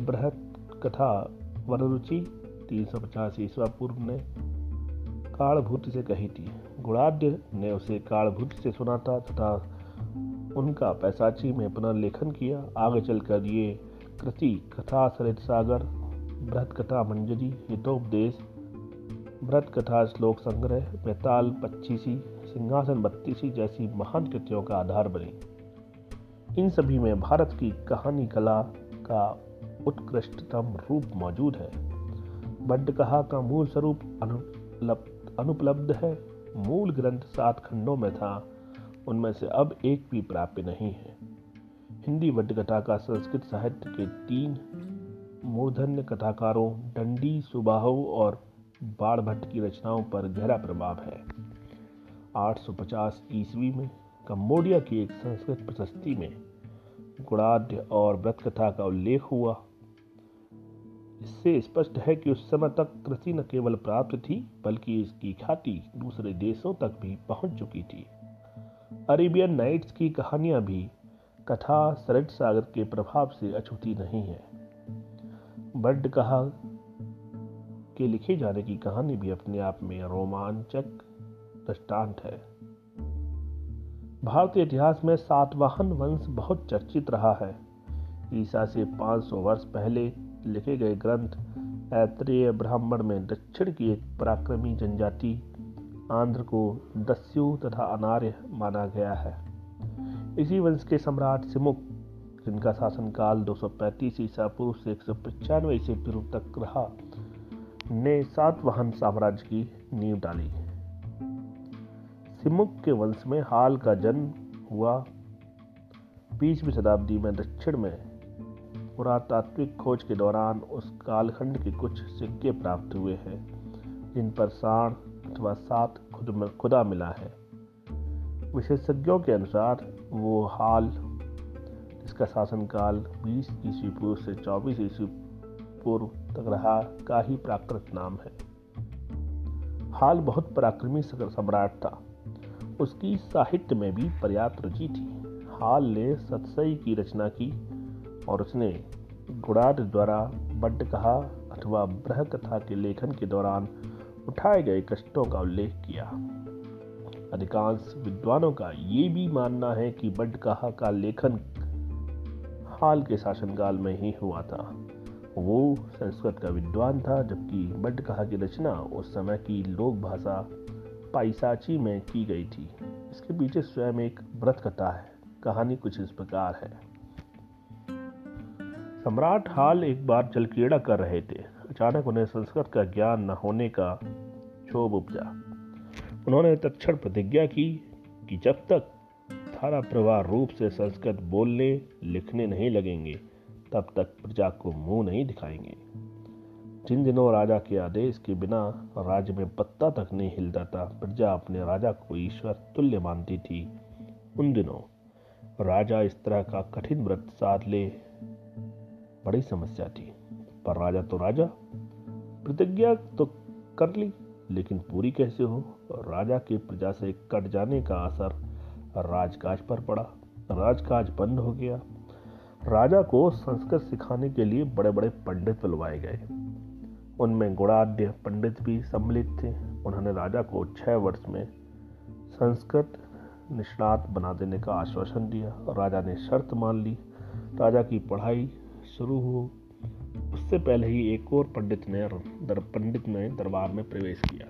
बृहत 0.00 0.36
कथा 0.82 1.30
वररुचि 1.66 2.20
तीन 2.68 2.84
सौ 2.84 2.98
पचास 2.98 3.36
ईस्वा 3.40 3.66
पूर्व 3.66 3.94
ने 3.98 4.18
कालभूति 5.32 5.90
से 5.90 6.02
कही 6.02 6.28
थी। 6.28 6.50
गुणाद्य 6.80 7.38
ने 7.54 7.72
उसे 7.72 7.98
कालभूति 7.98 8.56
से 8.62 8.72
सुना 8.72 8.98
था 8.98 9.18
तथा 9.20 9.54
उनका 10.56 10.92
पैसाची 10.92 11.52
में 11.52 11.74
पुनर्लेखन 11.74 12.30
किया। 12.30 12.64
आगे 12.78 13.00
चलकर 13.00 13.42
ये 13.42 13.80
कृति 14.20 14.70
कथा 14.72 15.08
सरित 15.08 15.38
सागर 15.38 16.03
बृहत 16.44 16.72
कथा 16.72 17.02
मंजरी, 17.02 17.54
हितोपदेश। 17.68 18.38
व्रत 19.44 19.72
कथा 19.78 20.04
श्लोक 20.04 20.38
संग्रह, 20.38 20.80
बेताल, 20.80 21.50
पच्चीसी, 21.50 22.24
सिंहासन 22.26 23.02
बत्तीसी 23.02 23.50
जैसी 23.50 23.94
महान 23.94 24.26
कृतियों 24.26 24.62
का 24.62 24.76
आधार 24.76 25.08
बनी। 25.08 25.40
इन 26.58 26.70
सभी 26.70 26.98
में 26.98 27.20
भारत 27.20 27.56
की 27.60 27.70
कहानी 27.70 28.26
कला 28.26 28.62
का 29.10 29.38
उत्कृष्टतम 29.86 30.76
रूप 30.90 31.04
मौजूद 31.16 31.56
है। 31.56 31.70
बड्ड 32.66 32.90
कहा 32.90 33.22
का 33.22 33.40
मूल 33.40 33.66
स्वरूप 33.66 34.00
अनुपलब्ध 35.38 35.92
है। 35.92 36.18
मूल 36.56 36.92
ग्रंथ 36.92 37.20
सात 37.20 37.60
खंडों 37.60 37.96
में 37.96 38.14
था। 38.14 38.46
उनमें 39.08 39.32
से 39.32 39.46
अब 39.46 39.76
एक 39.84 40.06
भी 40.10 40.20
प्राप्य 40.20 40.62
नहीं 40.62 40.92
है। 40.92 41.16
हिंदी 41.92 42.30
कथा 42.30 42.80
का 42.80 42.96
संस्कृत 42.96 43.44
साहित्य 43.44 43.90
के 43.90 44.06
तीन 44.06 44.58
मूर्धन्य 45.44 46.02
कथाकारों, 46.02 46.80
डंडी, 46.90 47.40
सुबाहु 47.40 48.04
और 48.04 48.44
बाढ़ 48.82 49.20
भट्ट 49.20 49.52
की 49.52 49.60
रचनाओं 49.60 50.02
पर 50.02 50.28
गहरा 50.28 50.56
प्रभाव 50.56 51.00
है। 51.00 51.24
850 52.36 53.22
ईस्वी 53.32 53.70
में 53.72 53.90
कम्बोडिया 54.28 54.80
की 54.80 55.02
एक 55.02 55.12
संस्कृत 55.12 55.58
प्रशस्ति 55.58 56.14
में 56.14 56.32
गुणाद्य 57.20 57.76
और 57.76 58.16
व्रत 58.16 58.36
कथा 58.48 58.70
का 58.70 58.84
उल्लेख 58.84 59.22
हुआ। 59.22 59.62
इससे 61.22 61.60
स्पष्ट 61.60 61.98
है 61.98 62.16
कि 62.16 62.30
उस 62.30 62.50
समय 62.50 62.68
तक 62.68 63.04
कृषि 63.06 63.32
न 63.32 63.42
केवल 63.42 63.74
प्राप्त 63.74 64.16
थी, 64.16 64.50
बल्कि 64.64 65.00
इसकी 65.00 65.32
ख्याति 65.32 65.82
दूसरे 65.96 66.34
देशों 66.34 66.74
तक 66.74 66.98
भी 67.00 67.18
पहुँच 67.28 67.58
चुकी 67.58 67.82
थी। 67.82 68.06
अरेबियन 69.10 69.54
नाइट्स 69.54 69.92
की 69.92 70.10
कहानियाँ 70.10 70.62
भी 70.62 70.90
कथा 71.48 71.92
सरट 71.92 72.30
सागर 72.30 72.60
के 72.60 72.84
प्रभाव 72.84 73.28
से 73.28 73.52
अछूती 73.52 73.94
नहीं 73.94 74.22
है। 74.22 74.53
बर्ड 75.76 76.08
कहा 76.08 76.42
के 77.96 78.08
लिखे 78.08 78.36
जाने 78.36 78.62
की 78.62 78.76
कहानी 78.76 79.16
भी 79.16 79.30
अपने 79.30 79.58
आप 79.58 79.78
में 79.82 80.02
रोमांचक 80.02 80.84
दृष्टांत 81.66 82.16
है। 82.24 82.42
भारतीय 84.24 84.62
इतिहास 84.62 85.00
में 85.04 85.16
सातवाहन 85.16 85.92
वंश 85.92 86.26
बहुत 86.28 86.66
चर्चित 86.70 87.10
रहा 87.10 87.38
है। 87.42 87.56
ईसा 88.34 88.64
से 88.64 88.84
500 88.84 89.36
वर्ष 89.36 89.64
पहले 89.64 90.12
लिखे 90.46 90.76
गए 90.76 90.94
ग्रंथ 90.94 91.28
ऐत्रेय 91.92 92.52
ब्राह्मण 92.52 93.02
में 93.02 93.26
दक्षिण 93.26 93.72
की 93.72 93.92
एक 93.92 94.02
पराक्रमी 94.20 94.74
जनजाति 94.74 95.42
आंध्र 96.12 96.42
को 96.42 96.92
दस्यु 96.96 97.58
तथा 97.64 97.84
अनार्य 97.84 98.34
माना 98.50 98.86
गया 98.86 99.12
है। 99.12 99.44
इसी 100.38 100.58
वंश 100.58 100.84
के 100.84 100.98
सम्राट 100.98 101.44
सिमुक 101.44 101.78
जिनका 102.46 102.72
शासनकाल 102.72 103.40
235 103.40 104.20
ईसा 104.20 104.48
पूर्व 104.48 104.72
से 104.72 104.92
एक 104.92 105.02
सौ 105.02 105.14
पचानवे 105.14 105.74
ईसा 105.74 105.92
पूर्व 105.92 106.38
तक 106.38 106.58
रहा, 106.58 106.92
ने 107.90 108.22
सातवाहन 108.22 108.90
साम्राज्य 108.90 109.46
की 109.46 109.72
नींव 109.92 110.16
डाली। 110.16 110.50
सिमुक 112.42 112.72
के 112.84 112.92
वंश 112.92 113.22
में 113.26 113.40
हाल 113.40 113.76
का 113.76 113.94
जन्म 113.94 114.30
हुआ। 114.70 115.04
बीसवीं 116.40 116.72
शताब्दी 116.72 117.18
में 117.18 117.34
दक्षिण 117.34 117.76
में 117.76 117.96
पुरातात्विक 118.96 119.76
खोज 119.76 120.02
के 120.02 120.14
दौरान 120.14 120.60
उस 120.60 120.90
कालखंड 120.90 121.58
के 121.58 121.72
कुछ 121.72 122.02
सिक्के 122.02 122.50
प्राप्त 122.50 122.94
हुए 122.94 123.14
हैं, 123.14 123.64
जिन 124.14 124.30
पर 124.30 124.48
साण 124.48 124.92
अथवा 124.92 125.54
सात 125.54 125.94
खुद 126.14 126.50
खुदा 126.60 126.82
मिला 126.82 127.14
है। 127.18 127.34
विशेषज्ञों 128.54 129.20
के 129.20 129.32
अनुसार 129.32 129.76
वो 130.10 130.46
हाल 130.46 131.03
जिसका 132.04 132.24
शासनकाल 132.24 132.96
20 133.24 133.48
ईस्वी 133.66 133.88
पूर्व 133.88 134.14
से 134.14 134.34
24 134.34 134.80
ईस्वी 134.80 135.06
पूर्व 135.84 136.06
तक 136.06 136.44
रहा, 136.48 136.80
का 137.06 137.20
ही 137.20 137.36
प्राकृत 137.36 137.86
नाम 137.94 138.18
है। 138.24 138.54
हाल 139.92 140.18
बहुत 140.18 140.54
पराक्रमी 140.54 141.02
सम्राट 141.02 141.70
था। 141.70 142.02
उसकी 142.80 143.16
साहित्य 143.16 143.74
में 143.74 143.94
भी 143.94 144.10
पर्याप्त 144.22 144.60
रुचि 144.60 144.88
थी। 144.88 145.24
हाल 145.50 145.84
ने 145.84 146.16
सतसई 146.16 146.74
की 146.74 146.94
रचना 146.94 147.28
की 147.28 147.68
और 148.28 148.42
उसने 148.42 148.84
गुड़ाद 149.30 149.80
द्वारा 149.80 150.30
बड्ड 150.54 150.84
कहा 150.84 151.30
अथवा 151.52 151.84
ब्रह 151.84 152.22
कथा 152.24 152.58
के 152.58 152.74
लेखन 152.74 153.12
के 153.12 153.26
दौरान 153.26 153.68
उठाए 154.28 154.62
गए 154.62 154.80
कष्टों 154.80 155.24
का 155.24 155.40
उल्लेख 155.40 155.74
किया। 155.74 156.04
अधिकांश 157.32 157.94
विद्वानों 157.98 158.52
का 158.52 158.70
ये 158.70 159.08
भी 159.08 159.28
मानना 159.28 159.72
है 159.72 159.90
कि 159.90 160.10
बडकहा 160.10 160.70
का 160.70 160.90
लेखन 160.90 161.40
हाल 162.84 163.02
के 163.02 163.16
शासनकाल 163.16 163.76
में 163.76 163.98
ही 163.98 164.14
हुआ 164.22 164.42
था। 164.42 164.86
वो 165.38 165.74
संस्कृत 165.76 166.38
का 166.38 166.48
विद्वान 166.48 167.00
था, 167.00 167.22
जबकि 167.22 167.66
बडकहा 167.66 168.24
की 168.24 168.36
रचना 168.36 168.70
उस 168.72 169.14
समय 169.14 169.38
की 169.38 169.62
लोक 169.62 169.94
भाषा 169.94 170.48
पाइसाची 171.14 171.78
में 171.78 172.00
की 172.00 172.24
गई 172.24 172.44
थी। 172.44 172.68
इसके 173.10 173.38
पीछे 173.38 173.62
स्वयं 173.62 174.00
एक 174.00 174.20
व्रत 174.36 174.60
कथा 174.66 174.90
है, 174.90 175.12
कहानी 175.44 175.76
कुछ 175.76 176.00
इस 176.00 176.10
प्रकार 176.10 176.60
है। 176.62 176.78
सम्राट 179.04 179.48
हाल 179.48 179.84
एक 179.84 180.06
बार 180.06 180.30
जलक्रीड़ा 180.34 180.78
कर 180.78 180.98
रहे 180.98 181.22
थे। 181.22 181.44
अचानक 181.70 182.06
उन्हें 182.06 182.24
संस्कृत 182.24 182.68
का 182.68 182.84
ज्ञान 182.84 183.24
न 183.24 183.30
होने 183.30 183.68
का 183.68 183.98
क्षोभ 184.66 184.94
उपजा। 184.94 185.30
उन्होंने 186.26 186.56
तत्क्षण 186.56 186.96
प्रतिज्ञा 186.96 187.46
की 187.46 187.90
कि 188.28 188.36
जब 188.36 188.54
तक 188.54 188.93
धारा 189.64 189.80
प्रवाह 189.80 190.20
रूप 190.20 190.48
से 190.48 190.70
संस्कृत 190.70 191.22
बोलने, 191.22 191.82
लिखने 192.02 192.46
नहीं 192.46 192.70
लगेंगे, 192.70 193.14
तब 193.72 193.86
तक 193.96 194.04
प्रजा 194.04 194.50
को 194.50 194.72
मुँह 194.72 195.06
नहीं 195.06 195.26
दिखाएँगे। 195.26 195.76
जिन 196.88 197.04
दिनों 197.04 197.32
राजा 197.32 197.58
के 197.58 197.76
आदेश 197.76 198.18
के 198.18 198.34
बिना 198.34 198.88
राज्य 198.98 199.32
में 199.32 199.54
पत्ता 199.54 199.90
तक 199.90 200.08
नहीं 200.12 200.30
हिलता 200.30 200.64
था, 200.64 200.84
प्रजा 200.84 201.32
अपने 201.32 201.64
राजा 201.64 201.92
को 201.92 202.16
ईश्वर 202.16 202.52
तुल्य 202.52 202.98
मानती 202.98 203.38
थी। 203.38 203.72
उन 204.38 204.52
दिनों 204.52 204.80
राजा 205.64 206.00
इस 206.00 206.24
तरह 206.24 206.42
का 206.42 206.62
कठिन 206.62 207.04
व्रत 207.04 207.26
साध 207.30 207.60
ले, 207.66 207.92
बड़ी 209.24 209.42
समस्या 209.42 209.88
थी। 209.88 210.12
पर 210.66 210.76
राजा 210.76 211.02
तो 211.02 211.16
राजा, 211.16 211.48
प्रतिज्ञा 212.44 212.94
तो 212.94 213.26
कर 213.78 213.96
ली, 213.96 214.12
लेकिन 214.50 214.78
पूरी 214.78 215.10
कैसे 215.10 215.42
हो? 215.42 215.64
राजा 215.92 216.38
के 216.38 216.58
प्रजा 216.58 216.92
से 216.92 217.12
कट 217.12 217.48
जाने 217.48 217.82
का 217.82 217.96
असर 217.96 218.53
राजकाज 219.00 219.60
पर 219.60 219.80
पड़ा। 219.80 220.02
राजकाज 220.50 221.10
बंद 221.10 221.38
हो 221.38 221.52
गया। 221.52 221.80
राजा 222.64 223.02
को 223.02 223.30
संस्कृत 223.30 223.80
सिखाने 223.80 224.30
के 224.30 224.44
लिए 224.44 224.64
बड़े 224.64 224.90
बड़े 224.90 225.08
पंडित 225.08 225.62
बुलवाए 225.62 225.98
गए। 225.98 226.20
उनमें 227.20 227.54
गुणाढ़ 227.54 228.10
पंडित 228.10 228.62
भी 228.62 228.82
सम्मिलित 228.82 229.26
थे। 229.26 229.48
उन्होंने 229.84 230.12
राजा 230.12 230.42
को 230.42 230.64
छह 230.64 230.96
वर्ष 230.96 231.22
में 231.28 231.48
संस्कृत 232.30 232.92
निष्णात 233.52 234.08
बना 234.10 234.32
देने 234.32 234.58
का 234.58 234.72
आश्वासन 234.72 235.28
दिया। 235.30 235.48
राजा 235.58 236.00
ने 236.00 236.16
शर्त 236.16 236.54
मान 236.54 236.82
ली। 236.82 236.98
राजा 237.60 237.82
की 237.82 237.98
पढ़ाई 237.98 238.50
शुरू 238.98 239.20
हो। 239.20 239.50
उससे 240.34 240.58
पहले 240.58 240.86
ही 240.86 241.14
एक 241.14 241.32
और 241.32 241.44
पंडित 241.44 241.88
ने 241.88 242.08
दर, 242.46 242.58
पंडित 242.58 243.08
ने 243.08 243.28
दरबार 243.28 243.72
में 243.72 243.88
प्रवेश 243.88 244.20
किया। 244.20 244.46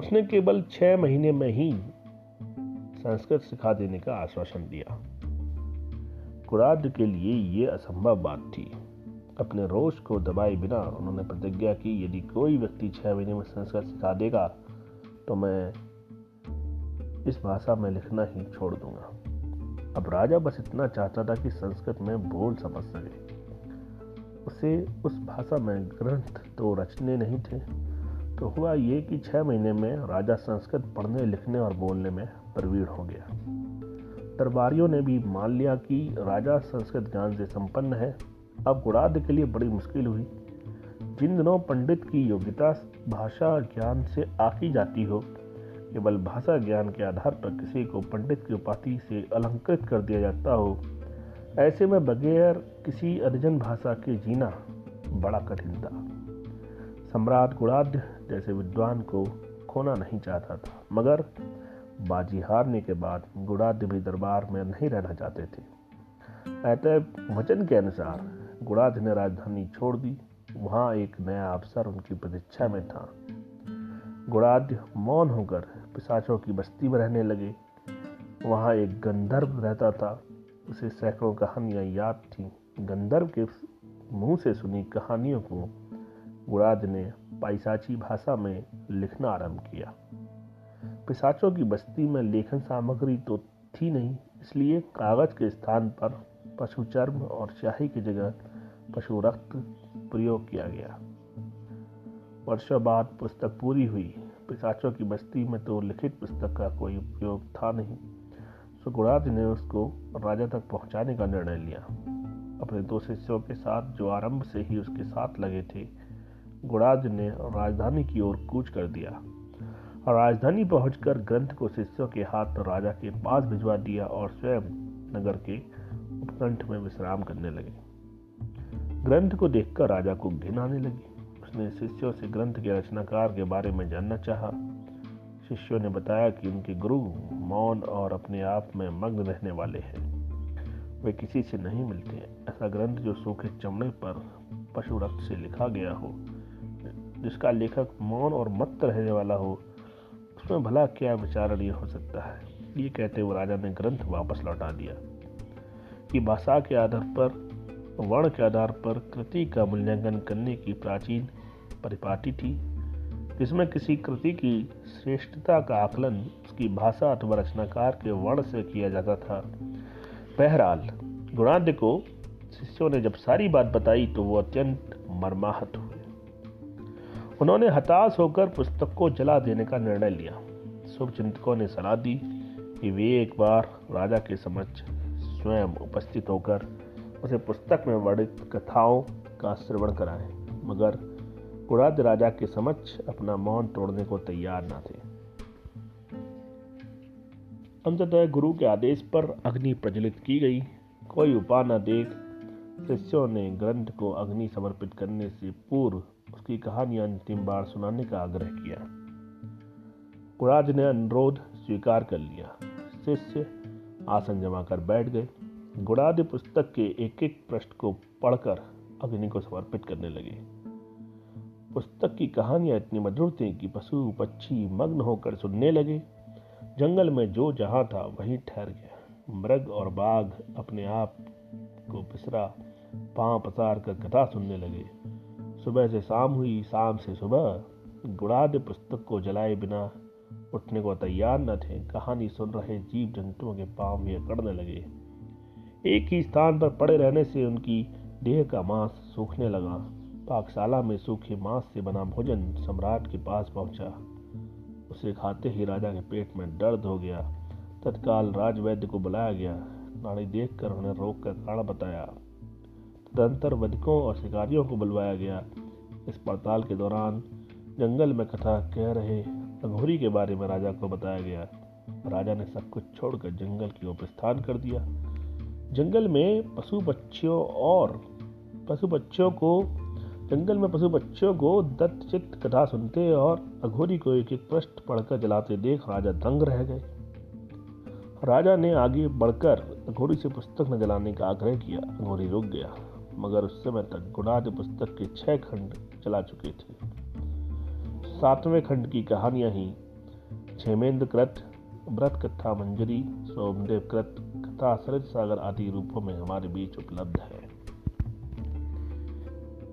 उसने 0.00 0.22
केवल 0.22 0.62
छह 0.62 0.96
महीने 0.96 1.32
में 1.32 1.48
ही 1.48 1.72
संस्कृत 3.08 3.40
सिखा 3.40 3.72
देने 3.72 3.98
का 3.98 4.14
आश्वासन 4.14 4.60
दिया। 4.68 4.98
कुराद 6.48 6.92
के 6.96 7.06
लिए 7.06 7.34
यह 7.34 7.72
असंभव 7.72 8.16
बात 8.16 8.38
थी। 8.38 8.72
अपने 9.40 9.66
रोष 9.66 9.98
को 9.98 10.18
दबाए 10.20 10.56
बिना 10.56 10.76
उन्होंने 10.76 11.22
प्रतिज्ञा 11.22 11.74
की, 11.74 12.04
यदि 12.04 12.20
कोई 12.20 12.58
व्यक्ति 12.58 12.88
छह 12.88 13.14
महीने 13.14 13.34
में 13.34 13.42
संस्कृत 13.42 13.84
सिखा 13.84 14.12
देगा 14.14 14.48
तो 15.28 15.34
मैं 15.34 15.72
इस 17.24 17.40
भाषा 17.44 17.74
में 17.74 17.90
लिखना 17.90 18.24
ही 18.24 18.44
छोड़ 18.44 18.74
दूँगा। 18.74 19.10
अब 19.96 20.08
राजा 20.08 20.38
बस 20.38 20.56
इतना 20.60 20.86
चाहता 20.86 21.24
था 21.24 21.34
कि 21.34 21.50
संस्कृत 21.50 22.00
में 22.00 22.28
बोल 22.28 22.54
समझ 22.54 22.84
सके। 22.84 23.34
उसे 24.46 24.86
उस 25.04 25.18
भाषा 25.24 25.58
में 25.58 25.88
ग्रंथ 25.88 26.56
तो 26.58 26.74
रचने 26.74 27.16
नहीं 27.16 27.38
थे। 27.38 27.58
तो 28.36 28.48
हुआ 28.48 28.74
ये 28.74 29.02
कि 29.02 29.18
छह 29.18 29.44
महीने 29.44 29.72
में 29.72 29.96
राजा 29.96 30.34
संस्कृत 30.34 30.84
पढ़ने, 30.96 31.26
लिखने 31.26 31.58
और 31.58 31.74
बोलने 31.74 32.10
में 32.10 32.28
प्रवीण 32.58 32.84
हो 32.84 33.04
गया। 33.04 33.26
दरबारियों 34.38 34.88
ने 34.88 35.00
भी 35.00 35.18
मान 35.18 35.58
लिया 35.58 35.74
कि 35.76 36.14
राजा 36.18 36.58
संस्कृत 36.58 37.10
ज्ञान 37.10 37.36
से 37.36 37.46
संपन्न 37.46 37.92
है। 37.92 38.16
अब 38.66 38.80
गुड़ाद 38.84 39.18
के 39.26 39.32
लिए 39.32 39.44
बड़ी 39.44 39.68
मुश्किल 39.68 40.06
हुई। 40.06 40.26
जिन 41.02 41.36
दिनों 41.36 41.58
पंडित 41.58 42.04
की 42.04 42.22
योग्यता 42.22 42.70
भाषा 43.08 43.60
ज्ञान 43.60 44.04
से 44.04 44.24
आकी 44.40 44.72
जाती 44.72 45.04
हो, 45.04 45.22
केवल 45.92 46.16
भाषा 46.16 46.58
ज्ञान 46.58 46.88
के 46.88 47.04
आधार 47.04 47.32
पर 47.34 47.50
किसी 47.50 47.84
को 47.84 48.00
पंडित 48.00 48.44
की 48.44 48.54
उपाधि 48.54 49.00
से 49.08 49.26
अलंकृत 49.34 49.84
कर 49.86 50.02
दिया 50.02 50.20
जाता 50.20 50.52
हो, 50.52 50.76
ऐसे 51.58 51.86
में 51.86 52.04
बगैर 52.04 52.54
किसी 52.86 53.18
अर्जन 53.20 53.58
भाषा 53.58 53.94
के 53.94 54.16
जीना 54.16 54.52
बड़ा 55.12 55.38
कठिन 55.38 55.72
था। 55.72 55.90
सम्राट 57.12 57.56
गुड़ाध्य 57.58 58.02
जैसे 58.30 58.52
विद्वान 58.52 59.00
को 59.00 59.24
खोना 59.68 59.94
नहीं 59.94 60.20
चाहता 60.20 60.56
था, 60.56 60.82
मगर 60.92 61.24
बाजी 62.00 62.40
हारने 62.40 62.80
के 62.80 62.92
बाद 62.92 63.26
भी 63.84 64.00
दरबार 64.00 64.48
में 64.50 64.64
नहीं 64.64 64.90
रहना 64.90 65.14
चाहते 65.14 65.42
थे। 65.42 65.78
अतः 66.72 66.96
वचन 67.36 67.66
के 67.66 67.76
अनुसार 67.76 68.30
गुड़ाध्य 68.62 69.00
ने 69.00 69.14
राजधानी 69.14 69.66
छोड़ 69.66 69.96
दी। 69.96 70.18
वहाँ 70.56 70.94
एक 70.94 71.20
नया 71.20 71.52
अवसर 71.52 71.86
उनकी 71.86 72.14
प्रतीक्षा 72.14 72.68
में 72.68 72.88
था। 72.88 73.08
गुड़ाध्य 74.28 74.80
मौन 74.96 75.30
होकर 75.30 75.60
पिसाचों 75.94 76.38
की 76.38 76.52
बस्ती 76.52 76.88
में 76.88 76.98
रहने 76.98 77.22
लगे। 77.22 77.54
वहाँ 78.46 78.74
एक 78.74 79.00
गंधर्व 79.00 79.60
रहता 79.64 79.90
था। 79.90 80.22
उसे 80.70 80.88
सैकड़ों 80.88 81.34
कहानियाँ 81.34 81.84
याद 81.84 82.22
थीं। 82.32 82.50
गंधर्व 82.86 83.30
के 83.38 83.46
मुँह 84.12 84.36
से 84.36 84.54
सुनी 84.54 84.84
कहानियों 84.84 85.40
को 85.40 85.68
गुराज 86.48 86.84
ने 86.84 87.12
पाइसाची 87.42 87.96
भाषा 87.96 88.36
में 88.36 88.64
लिखना 88.90 89.30
आरंभ 89.30 89.60
किया। 89.60 89.94
पिसाचों 91.08 91.52
की 91.52 91.64
बस्ती 91.64 92.08
में 92.08 92.22
लेखन 92.22 92.60
सामग्री 92.60 93.16
तो 93.16 93.38
थी 93.74 93.90
नहीं, 93.90 94.16
इसलिए 94.40 94.80
कागज़ 94.80 95.30
के 95.30 95.50
स्थान 95.50 95.88
पर 95.88 96.26
पशु 96.60 96.84
चर्म 96.84 97.22
और 97.22 97.50
शाही 97.50 97.88
की 97.88 98.00
जगह 98.00 98.34
पशु 98.96 99.20
रक्त 99.20 99.56
प्रयोग 100.10 100.48
किया 100.50 100.66
गया। 100.66 100.98
वर्षों 102.46 102.82
बाद 102.84 103.08
पुस्तक 103.20 103.58
पूरी 103.60 103.86
हुई। 103.86 104.14
पिसाचों 104.48 104.92
की 104.92 105.04
बस्ती 105.04 105.44
में 105.44 105.64
तो 105.64 105.80
लिखित 105.80 106.18
पुस्तक 106.20 106.56
का 106.56 106.68
कोई 106.76 106.96
उपयोग 106.96 107.42
था 107.46 107.72
नहीं। 107.72 107.96
सुगुणाज 108.84 109.28
ने 109.28 109.44
उसको 109.44 109.92
राजा 110.16 110.46
तक 110.46 110.68
पहुँचाने 110.70 111.16
का 111.16 111.26
निर्णय 111.26 111.56
लिया। 111.56 111.80
अपने 112.62 112.80
दो 112.82 113.00
शिष्यों 113.00 113.40
के 113.40 113.54
साथ 113.54 113.92
जो 113.92 114.08
आरंभ 114.08 114.42
से 114.42 114.60
ही 114.60 114.76
उसके 114.76 115.04
साथ 115.04 115.40
लगे 115.40 115.62
थे 115.62 115.88
गुड़ाज 116.64 117.06
ने 117.06 117.28
राजधानी 117.30 118.04
की 118.04 118.20
ओर 118.20 118.36
कूच 118.36 118.68
कर 118.68 118.86
दिया। 118.86 119.20
और 120.06 120.14
राजधानी 120.14 120.64
पहुंचकर 120.64 121.18
ग्रंथ 121.18 121.48
को 121.48 121.68
शिष्यों 121.68 122.08
के 122.08 122.20
हाथ 122.20 122.56
राजा 122.58 122.92
के 122.92 123.10
पास 123.10 123.44
भिजवा 123.44 123.76
दिया 123.76 124.06
और 124.06 124.30
स्वयं 124.30 124.60
नगर 125.16 125.32
के 125.32 125.58
उपकंठ 126.22 126.64
में 126.64 126.78
विश्राम 126.78 127.22
करने 127.22 127.50
लगे। 127.50 127.72
ग्रंथ 129.04 129.30
को 129.30 129.48
देखकर 129.48 129.88
राजा 129.88 130.14
को 130.14 130.28
घिन 130.28 130.58
आने 130.58 130.78
लगी। 130.78 131.24
उसने 131.42 131.70
शिष्यों 131.70 132.12
से 132.12 132.28
ग्रंथ 132.28 132.54
के 132.54 132.78
रचनाकार 132.78 133.28
के 133.28 133.44
बारे 133.44 133.70
में 133.70 133.88
जानना 133.90 134.16
चाहा। 134.16 134.50
शिष्यों 135.48 135.80
ने 135.80 135.88
बताया 135.88 136.30
कि 136.30 136.48
उनके 136.48 136.74
गुरु 136.74 137.00
मौन 137.32 137.80
और 137.80 138.12
अपने 138.12 138.42
आप 138.42 138.68
में 138.76 138.88
मग्न 138.90 139.18
रहने 139.18 139.50
वाले 139.50 139.78
हैं। 139.78 140.18
वे 141.04 141.12
किसी 141.12 141.42
से 141.42 141.58
नहीं 141.58 141.84
मिलते। 141.84 142.16
ऐसा 142.48 142.68
ग्रंथ 142.68 142.96
जो 142.96 143.12
सूखे 143.12 143.48
चमड़े 143.48 143.90
पर 143.90 144.24
पशु 144.76 144.98
रक्त 144.98 145.28
से 145.28 145.36
लिखा 145.36 145.68
गया 145.68 145.92
हो, 145.92 146.14
जिसका 147.18 147.50
लेखक 147.50 147.88
मौन 148.02 148.32
और 148.32 148.48
मत 148.48 148.78
रहने 148.82 149.12
वाला 149.12 149.34
हो 149.34 149.58
उसमें 150.48 150.62
भला 150.62 150.86
क्या 150.86 151.14
विचारणीय 151.14 151.70
हो 151.70 151.86
सकता 151.86 152.20
है? 152.20 152.40
ये 152.76 152.88
कहते 152.88 153.20
हुए 153.20 153.34
राजा 153.34 153.56
ने 153.56 153.70
ग्रंथ 153.70 153.98
वापस 154.04 154.40
लौटा 154.44 154.72
दिया 154.72 154.94
कि 156.12 156.20
भाषा 156.20 156.60
के 156.60 156.74
आधार 156.74 157.00
पर, 157.00 157.50
वर्ण 158.00 158.28
के 158.28 158.44
आधार 158.44 158.70
पर 158.70 158.98
कृति 158.98 159.46
का 159.46 159.64
मूल्यांकन 159.64 160.18
करने 160.18 160.56
की 160.56 160.72
प्राचीन 160.72 161.28
परिपाटी 161.84 162.32
थी, 162.32 162.58
जिसमें 163.38 163.66
किसी 163.68 163.96
कृति 163.96 164.32
की 164.32 164.70
श्रेष्ठता 164.86 165.60
का 165.60 165.76
आकलन 165.76 166.16
उसकी 166.44 166.68
भाषा 166.68 167.12
अथवा 167.12 167.36
रचनाकार 167.36 167.90
के 167.90 168.10
वर्ण 168.10 168.42
से 168.42 168.62
किया 168.62 168.88
जाता 168.88 169.16
था। 169.16 169.44
बहरहाल, 170.38 170.90
गुणाद्य 171.34 171.72
को 171.72 172.02
शिष्यों 172.60 172.90
ने 172.90 173.00
जब 173.00 173.14
सारी 173.14 173.48
बात 173.48 173.66
बताई 173.66 174.06
तो 174.06 174.22
वो 174.22 174.36
अत्यंत 174.36 175.06
मर्माहत 175.10 175.76
हुए। 175.76 175.97
उन्होंने 177.40 177.68
हताश 177.68 178.16
होकर 178.18 178.48
पुस्तक 178.48 178.94
को 178.94 179.10
जला 179.10 179.38
देने 179.38 179.64
का 179.64 179.78
निर्णय 179.78 180.10
लिया। 180.10 180.40
शुभ 180.86 181.10
चिंतकों 181.10 181.56
ने 181.56 181.66
सलाह 181.66 181.94
दी 181.94 182.20
कि 182.80 182.90
वे 182.90 183.22
एक 183.22 183.34
बार 183.38 183.68
राजा 183.90 184.16
के 184.16 184.36
समक्ष 184.36 184.82
स्वयं 185.42 185.76
उपस्थित 185.76 186.28
होकर 186.28 186.66
उसे 187.24 187.36
पुस्तक 187.36 187.84
में 187.86 187.94
वर्णित 187.94 188.36
कथाओं 188.52 189.02
का 189.40 189.54
श्रवण 189.54 189.94
कराएँ, 189.94 190.28
मगर 190.64 190.98
कुराद 191.68 192.00
राजा 192.00 192.28
के 192.30 192.46
समक्ष 192.46 192.98
अपना 192.98 193.36
मौन 193.36 193.66
तोड़ने 193.66 194.04
को 194.04 194.18
तैयार 194.18 194.64
न 194.64 194.82
थे। 194.90 195.08
अंततः 197.86 198.26
गुरु 198.26 198.52
के 198.52 198.66
आदेश 198.66 199.02
पर 199.02 199.42
अग्नि 199.46 199.74
प्रज्वलित 199.74 200.18
की 200.18 200.38
गई। 200.38 200.60
कोई 201.08 201.34
उपाय 201.34 201.64
न 201.64 201.78
देख 201.78 202.08
शिष्यों 202.86 203.28
ने 203.28 203.50
ग्रंथ 203.50 203.86
को 203.98 204.10
अग्नि 204.10 204.48
समर्पित 204.48 204.94
करने 204.94 205.28
से 205.28 205.50
पूर्व 205.50 206.02
उसकी 206.34 206.58
कहानी 206.58 206.98
अंतिम 206.98 207.46
बार 207.46 207.64
सुनाने 207.64 208.04
का 208.04 208.18
आग्रह 208.18 208.46
किया। 208.46 208.76
कुराज 210.38 210.70
ने 210.70 210.84
अनुरोध 210.84 211.38
स्वीकार 211.38 212.04
कर 212.04 212.18
लिया। 212.18 212.56
शिष्य 213.04 213.46
आसन 214.08 214.40
जमा 214.40 214.62
कर 214.62 214.80
बैठ 214.80 215.08
गए। 215.08 215.28
गुड़ाद 215.78 216.20
पुस्तक 216.20 216.72
के 216.72 216.82
एक 216.82 217.22
एक 217.22 217.46
पृष्ठ 217.50 217.72
को 217.72 217.92
पढ़कर 217.92 218.66
अग्नि 219.02 219.28
को 219.28 219.40
समर्पित 219.40 219.84
करने 219.84 220.08
लगे। 220.08 220.58
पुस्तक 221.74 222.14
की 222.14 222.26
कहानियाँ 222.26 222.76
इतनी 222.76 222.98
मधुर 222.98 223.30
थी 223.30 223.54
कि 223.54 223.68
पशु 223.68 224.12
पक्षी 224.18 224.68
मग्न 224.68 225.00
होकर 225.00 225.34
सुनने 225.34 225.70
लगे। 225.70 226.02
जंगल 226.78 227.10
में 227.10 227.32
जो 227.32 227.52
जहाँ 227.52 227.86
था 227.86 228.06
वहीं 228.20 228.38
ठहर 228.38 228.66
गया। 228.66 229.16
मृग 229.30 229.68
और 229.68 229.88
बाघ 229.88 230.30
अपने 230.56 230.86
आप 230.86 231.16
को 231.90 232.02
पिसरा, 232.02 232.54
पाँव 232.94 233.40
पसार 233.40 233.80
कर 233.80 233.94
कथा 233.94 234.24
सुनने 234.24 234.56
लगे। 234.56 235.17
सुबह 235.68 235.88
से 235.88 236.00
शाम 236.00 236.32
हुई, 236.32 236.62
शाम 236.62 236.96
से 236.96 237.14
सुबह 237.14 237.62
गुड़ाद 238.06 238.56
पुस्तक 238.56 239.04
को 239.08 239.20
जलाए 239.20 239.56
बिना 239.56 239.90
उठने 240.54 240.80
को 240.80 240.94
तैयार 240.94 241.38
न 241.38 241.56
थे। 241.56 241.80
कहानी 241.80 242.28
सुन 242.28 242.50
रहे 242.50 242.78
जीव 242.78 243.08
जंतुओं 243.08 243.54
के 243.54 243.64
पाँव 243.64 244.04
भी 244.04 244.14
अकड़ने 244.14 244.52
लगे। 244.52 244.86
एक 245.86 246.08
ही 246.08 246.22
स्थान 246.22 246.58
पर 246.58 246.68
पड़े 246.68 246.96
रहने 246.96 247.24
से 247.24 247.44
उनकी 247.44 247.94
देह 248.22 248.44
का 248.44 248.62
मांस 248.62 248.90
सूखने 248.90 249.48
लगा। 249.48 249.76
पाकशाला 250.28 250.82
में 250.82 250.96
सूखे 250.96 251.36
मांस 251.36 251.64
से 251.74 251.80
बना 251.80 252.04
भोजन 252.04 252.52
सम्राट 252.52 253.06
के 253.06 253.18
पास 253.18 253.52
पहुँचा। 253.54 253.98
उसे 254.90 255.12
खाते 255.12 255.48
ही 255.48 255.64
राजा 255.64 255.92
के 255.92 256.00
पेट 256.00 256.36
में 256.36 256.58
दर्द 256.58 256.84
हो 256.84 256.98
गया। 256.98 257.20
तत्काल 257.84 258.26
राजवैद्य 258.26 258.86
को 258.86 258.98
बुलाया 258.98 259.32
गया। 259.32 259.56
नाड़ी 260.02 260.26
देखकर 260.26 260.72
उन्हें 260.72 260.94
रोग 260.94 261.22
का 261.22 261.32
कारण 261.32 261.62
बताया। 261.62 262.14
तदंतर 263.14 263.54
वधिकों 263.54 264.02
और 264.02 264.14
शिकारियों 264.16 264.64
को 264.64 264.76
बुलवाया 264.76 265.14
गया। 265.14 265.44
इस 266.08 266.16
पड़ताल 266.16 266.62
के 266.62 266.74
दौरान 266.74 267.22
जंगल 267.78 268.12
में 268.12 268.26
कथा 268.26 268.60
कह 268.60 268.92
रहे 268.92 269.22
अघोरी 269.64 269.98
के 269.98 270.08
बारे 270.08 270.36
में 270.36 270.48
राजा 270.48 270.72
को 270.72 270.88
बताया 270.88 271.20
गया। 271.20 271.48
राजा 272.06 272.34
ने 272.34 272.44
सब 272.44 272.70
कुछ 272.70 272.82
छोड़कर 272.96 273.30
जंगल 273.30 273.66
की 273.66 273.86
ओर 273.86 273.94
प्रस्थान 273.94 274.40
कर 274.40 274.58
दिया। 274.58 274.86
जंगल 275.72 276.08
में 276.08 276.54
पशु 276.54 276.80
पक्षियों 276.80 277.44
और 277.44 278.00
पशु 278.68 278.86
पक्षियों 278.86 279.30
को 279.30 279.62
जंगल 280.30 280.58
में 280.58 280.70
पशु 280.70 280.88
पक्षियों 280.88 281.34
को 281.34 281.62
दत्त 281.62 282.46
कथा 282.46 282.64
सुनते 282.64 283.12
और 283.12 283.44
अघोरी 283.64 283.98
को 283.98 284.14
एक 284.14 284.32
एक 284.32 284.48
पृष्ठ 284.50 284.80
पढ़कर 284.88 285.16
जलाते 285.16 285.56
देख 285.56 285.88
राजा 285.88 286.12
दंग 286.12 286.42
रह 286.42 286.62
गए। 286.62 286.82
राजा 288.24 288.56
ने 288.56 288.72
आगे 288.72 289.08
बढ़कर 289.08 289.84
अघोरी 289.88 290.16
से 290.16 290.28
पुस्तक 290.28 290.66
न 290.68 290.78
जलाने 290.78 291.12
का 291.12 291.26
आग्रह 291.26 291.56
किया। 291.56 291.78
अघोरी 291.78 292.28
रुक 292.28 292.44
गया। 292.44 292.72
मगर 293.18 293.44
उस 293.44 293.64
समय 293.64 293.82
तक 293.82 294.12
गुणाद 294.14 294.48
पुस्तक 294.56 294.96
के 294.98 295.06
छह 295.06 295.36
खंड 295.36 295.74
चला 296.04 296.22
चुके 296.22 296.48
थे। 296.48 296.74
सातवें 298.08 298.62
खंड 298.62 298.90
की 298.90 299.02
कहानियाँ 299.02 299.50
ही 299.50 299.74
क्षेमेंद्र 300.56 301.06
कृत 301.06 301.34
व्रत 301.88 302.12
कथा 302.22 302.54
मंजरी 302.54 303.04
सोमदेव 303.08 303.80
कृत 303.80 304.16
कथा 304.18 304.76
सरित 304.76 305.04
सागर 305.04 305.38
आदि 305.38 305.70
रूपों 305.70 306.00
में 306.00 306.14
हमारे 306.14 306.48
बीच 306.48 306.78
उपलब्ध 306.78 307.20
है। 307.20 307.58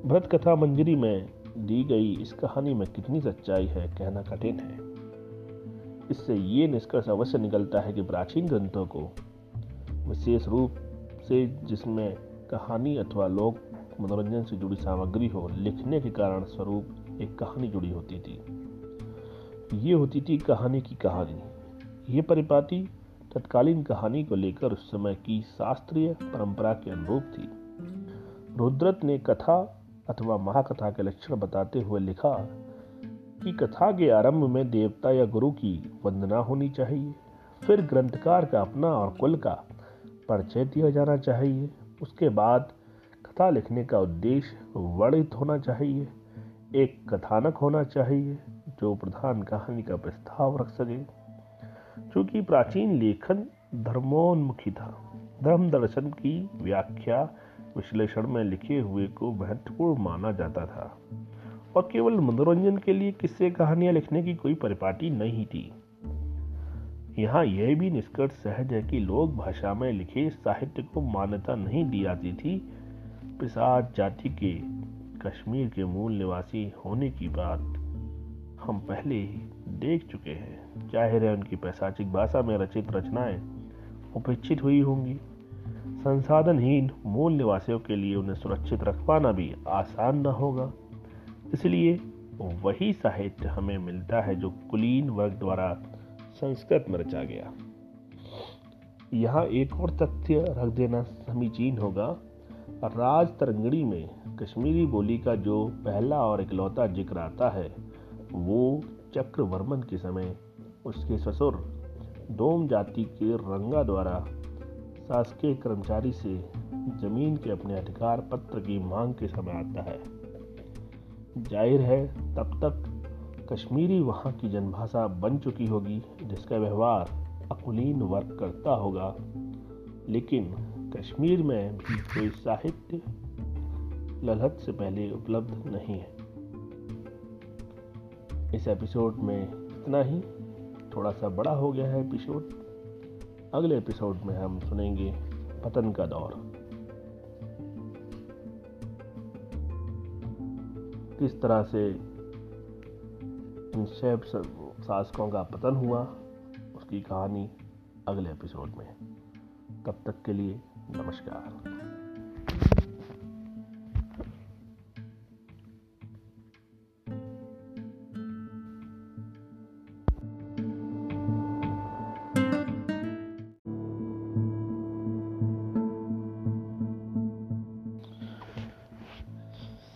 व्रत 0.05 0.29
कथा 0.36 0.55
मंजरी 0.55 0.95
में 0.95 1.29
दी 1.58 1.84
गई 1.84 2.13
इस 2.13 2.34
कहानी 2.34 2.73
में 2.73 2.88
कितनी 2.88 3.21
सच्चाई 3.21 3.65
है, 3.65 3.88
कहना 3.88 4.21
कठिन 4.21 4.60
है। 4.60 4.77
इससे 6.12 6.36
ये 6.36 6.67
निष्कर्ष 6.67 7.10
अवश्य 7.10 7.38
निकलता 7.38 7.79
है 7.79 7.93
कि 7.93 8.01
प्राचीन 8.01 8.47
ग्रंथों 8.47 8.86
को, 8.86 9.12
विशेष 10.10 10.47
रूप 10.47 10.75
से 11.27 11.45
जिसमें 11.63 12.17
कहानी 12.56 12.98
अथवा 12.98 13.28
लोक 13.28 13.58
मनोरंजन 14.02 14.44
से 14.44 14.56
जुड़ी 14.56 14.76
सामग्री 14.76 15.28
हो, 15.28 15.50
लिखने 15.58 16.02
के 16.02 16.10
कारण 16.10 16.44
स्वरूप 16.44 16.88
एक 17.22 17.39
कहानी 17.39 17.68
जुड़ी 17.68 17.91
होती 17.91 18.20
थी। 18.20 18.41
ये 19.74 19.94
होती 19.94 20.22
थी 20.22 20.38
कहानी 20.38 20.82
की 20.82 20.96
कहानी। 20.96 21.41
ये 22.15 22.22
परिपाटी 22.22 22.89
तत्कालीन 23.36 23.84
कहानी 23.84 24.24
को 24.24 24.36
लेकर 24.36 24.74
उस 24.74 24.91
समय 24.91 25.15
की 25.15 25.41
शास्त्रीय 25.41 26.13
परंपरा 26.13 26.74
के 26.74 26.91
अनुरूप 26.91 27.24
थी। 27.24 27.50
रुद्रत 28.58 29.00
ने 29.04 29.18
कथा 29.18 29.84
अथवा 30.10 30.38
महाकथा 30.38 30.91
के 30.91 31.04
लक्षण 31.04 31.36
बताते 31.36 31.82
हुए 31.82 32.00
लिखा 32.00 32.48
कि 33.44 33.52
कथा 33.52 33.91
के 33.91 34.10
आरंभ 34.10 34.50
में 34.50 34.72
देवता 34.72 35.12
या 35.12 35.26
गुरु 35.26 35.52
की 35.52 36.00
वंदना 36.06 36.38
होनी 36.38 36.70
चाहिए। 36.70 37.15
फिर 37.63 37.82
ग्रंथकार 37.82 38.46
का 38.46 38.62
अपना 38.62 38.88
और 38.88 39.10
कुल 39.20 39.36
का 39.38 39.63
परिचय 40.30 40.65
दिया 40.65 40.89
जाना 40.89 41.18
चाहिए। 41.18 41.70
उसके 42.06 42.30
बाद 42.30 42.72
कथा 43.26 43.50
लिखने 43.50 43.86
का 43.86 44.00
उद्देश्य 44.00 44.58
वर्णित 44.76 45.36
होना 45.36 45.58
चाहिए, 45.58 46.08
एक 46.76 47.13
कथानक 47.13 47.56
होना 47.58 47.84
चाहिए, 47.84 48.38
जो 48.80 48.96
प्रधान 48.96 49.44
कहानी 49.44 49.84
का 49.84 49.96
प्रस्ताव 49.96 50.58
रख 50.58 50.68
सके। 50.68 50.98
क्योंकि 52.10 52.41
प्राचीन 52.41 52.91
लेखन 52.94 53.46
धर्मोन्मुखी 53.76 54.72
था, 54.72 55.12
धर्म 55.44 55.70
दर्शन 55.70 56.10
की 56.10 56.50
व्याख्या 56.56 57.30
विश्लेषण 57.78 58.28
में 58.28 58.44
लिखे 58.44 58.80
हुए 58.80 59.08
को 59.08 59.32
महत्वपूर्ण 59.32 60.02
माना 60.02 60.32
जाता 60.32 60.65
था। 60.65 60.98
और 61.76 61.89
केवल 61.91 62.20
मनोरंजन 62.20 62.78
के 62.78 62.94
लिए 62.94 63.12
किस्से 63.12 63.52
कहानियाँ 63.52 63.94
लिखने 63.94 64.24
की 64.24 64.36
कोई 64.36 64.54
परिपाटी 64.54 65.10
नहीं 65.10 65.46
थी। 65.46 65.74
यहाँ 67.19 67.43
यह 67.45 67.75
भी 67.75 67.89
निष्कर्ष 67.89 68.32
सहज 68.34 68.73
है 68.73 68.82
कि 68.84 68.99
लोक 68.99 69.32
भाषा 69.32 69.73
में 69.73 69.91
लिखे 69.93 70.30
साहित्य 70.30 70.84
को 70.84 71.01
मान्यता 71.01 71.56
नहीं 71.56 71.84
दी 71.89 72.01
जाती 72.04 72.34
थी। 72.34 72.58
पिसाद 73.39 73.93
जाति 73.97 74.30
के 74.30 74.54
कश्मीर 75.19 75.69
के 75.69 75.86
मूल 75.86 76.13
निवासी 76.13 76.71
होने 76.86 77.10
की 77.12 77.30
बात 77.30 77.60
हम 78.62 78.80
पहले 78.80 79.15
ही 79.15 79.41
देख 79.80 80.08
चुके 80.08 80.32
हैं। 80.32 80.89
ज़ाहिर 80.89 81.23
है 81.23 81.34
उनकी 81.34 81.56
पैसाचिक 81.56 82.12
भाषा 82.13 82.41
में 82.41 82.58
रचित 82.58 82.91
रचनाएँ 82.91 83.41
उपेक्षित 84.15 84.63
हुई 84.63 84.80
होंगी। 84.82 85.15
संसाधनहीन 86.04 86.91
मूल 87.06 87.34
निवासियों 87.34 87.80
के 87.80 87.95
लिए 87.95 88.15
उन्हें 88.15 88.36
सुरक्षित 88.36 88.84
रख 88.84 89.06
पाना 89.08 89.32
भी 89.32 89.54
आसान 89.67 90.17
न 90.17 90.25
होगा। 90.25 90.71
इसलिए 91.54 91.99
वही 92.41 92.93
साहित्य 92.93 93.47
हमें 93.47 93.78
मिलता 93.78 94.21
है 94.21 94.36
जो 94.36 94.49
कुलीन 94.71 95.10
वर्ग 95.10 95.34
द्वारा 95.34 95.73
संस्कृत 96.36 96.86
में 96.89 96.98
रचा 97.00 97.24
गया। 97.24 97.52
यहाँ 99.13 99.45
एक 99.54 99.76
और 99.82 99.89
तथ्य 99.91 100.43
रख 100.50 100.74
देना 100.74 101.02
समीचीन 101.04 101.78
होगा। 101.78 102.08
राज 102.86 103.28
तरंगड़ी 103.39 103.84
में 103.84 104.10
कश्मीरी 104.41 104.86
बोली 104.86 105.17
का 105.17 105.36
जो 105.36 105.65
पहला 105.86 106.17
और 106.21 106.41
इकलौता 106.41 106.88
ज़िक्र 106.88 107.17
आता 107.17 107.50
है, 107.50 107.67
वो 108.34 108.82
चक्रवर्मन 109.15 109.82
के 109.82 109.98
समय 109.98 110.36
उसके 110.86 111.17
ससुर 111.17 111.63
डोम 112.32 112.67
जाति 112.67 113.04
के 113.04 113.36
रंगा 113.36 113.84
द्वारा 113.84 114.19
शासकीय 115.08 115.54
कर्मचारी 115.56 116.12
से 116.13 116.36
ज़मीन 117.02 117.36
के 117.38 117.52
अपने 117.52 117.78
अधिकार 117.78 118.21
पत्र 118.32 118.60
की 118.60 118.80
मांग 118.80 119.13
के 119.13 119.28
समय 119.28 119.52
आता 119.52 119.84
है। 119.84 120.00
ज़ाहिर 121.43 121.82
है, 121.82 122.06
तब 122.36 122.60
तक 122.63 122.84
कश्मीरी 123.53 123.99
वहाँ 123.99 124.34
की 124.34 124.49
जनभाषा 124.49 125.08
बन 125.08 125.38
चुकी 125.38 125.67
होगी, 125.67 126.03
जिसका 126.23 126.58
व्यवहार 126.58 127.10
अकुलीन 127.51 128.01
वर्ग 128.01 128.38
करता 128.39 128.75
होगा। 128.75 129.15
लेकिन 130.10 130.55
कश्मीर 130.95 131.43
में 131.43 131.77
भी 131.77 131.97
कोई 131.97 132.29
साहित्य 132.29 133.01
ललहत 134.25 134.58
से 134.65 134.71
पहले 134.71 135.12
उपलब्ध 135.12 135.63
नहीं 135.65 135.99
है। 135.99 136.15
इस 138.55 138.67
एपिसोड 138.67 139.15
में 139.15 139.43
इतना 139.43 140.01
ही। 140.01 140.21
थोड़ा 140.95 141.12
सा 141.12 141.29
बड़ा 141.29 141.51
हो 141.51 141.71
गया 141.71 141.91
है 141.91 142.08
एपिसोड। 142.08 142.49
अगले 143.53 143.77
एपिसोड 143.77 144.17
में 144.25 144.38
हम 144.38 144.60
सुनेंगे 144.60 145.13
पतन 145.65 145.91
का 145.91 146.05
दौर। 146.05 146.51
किस 151.19 151.41
तरह 151.41 151.63
से 151.63 152.14
इन 153.75 153.85
शासकों 153.85 155.29
का 155.29 155.43
पतन 155.43 155.75
हुआ 155.75 156.01
उसकी 156.75 157.01
कहानी 157.01 157.49
अगले 158.07 158.29
एपिसोड 158.29 158.75
में। 158.77 158.95
तब 159.85 159.95
तक 160.05 160.15
के 160.25 160.33
लिए 160.33 160.61
नमस्कार। 160.91 161.75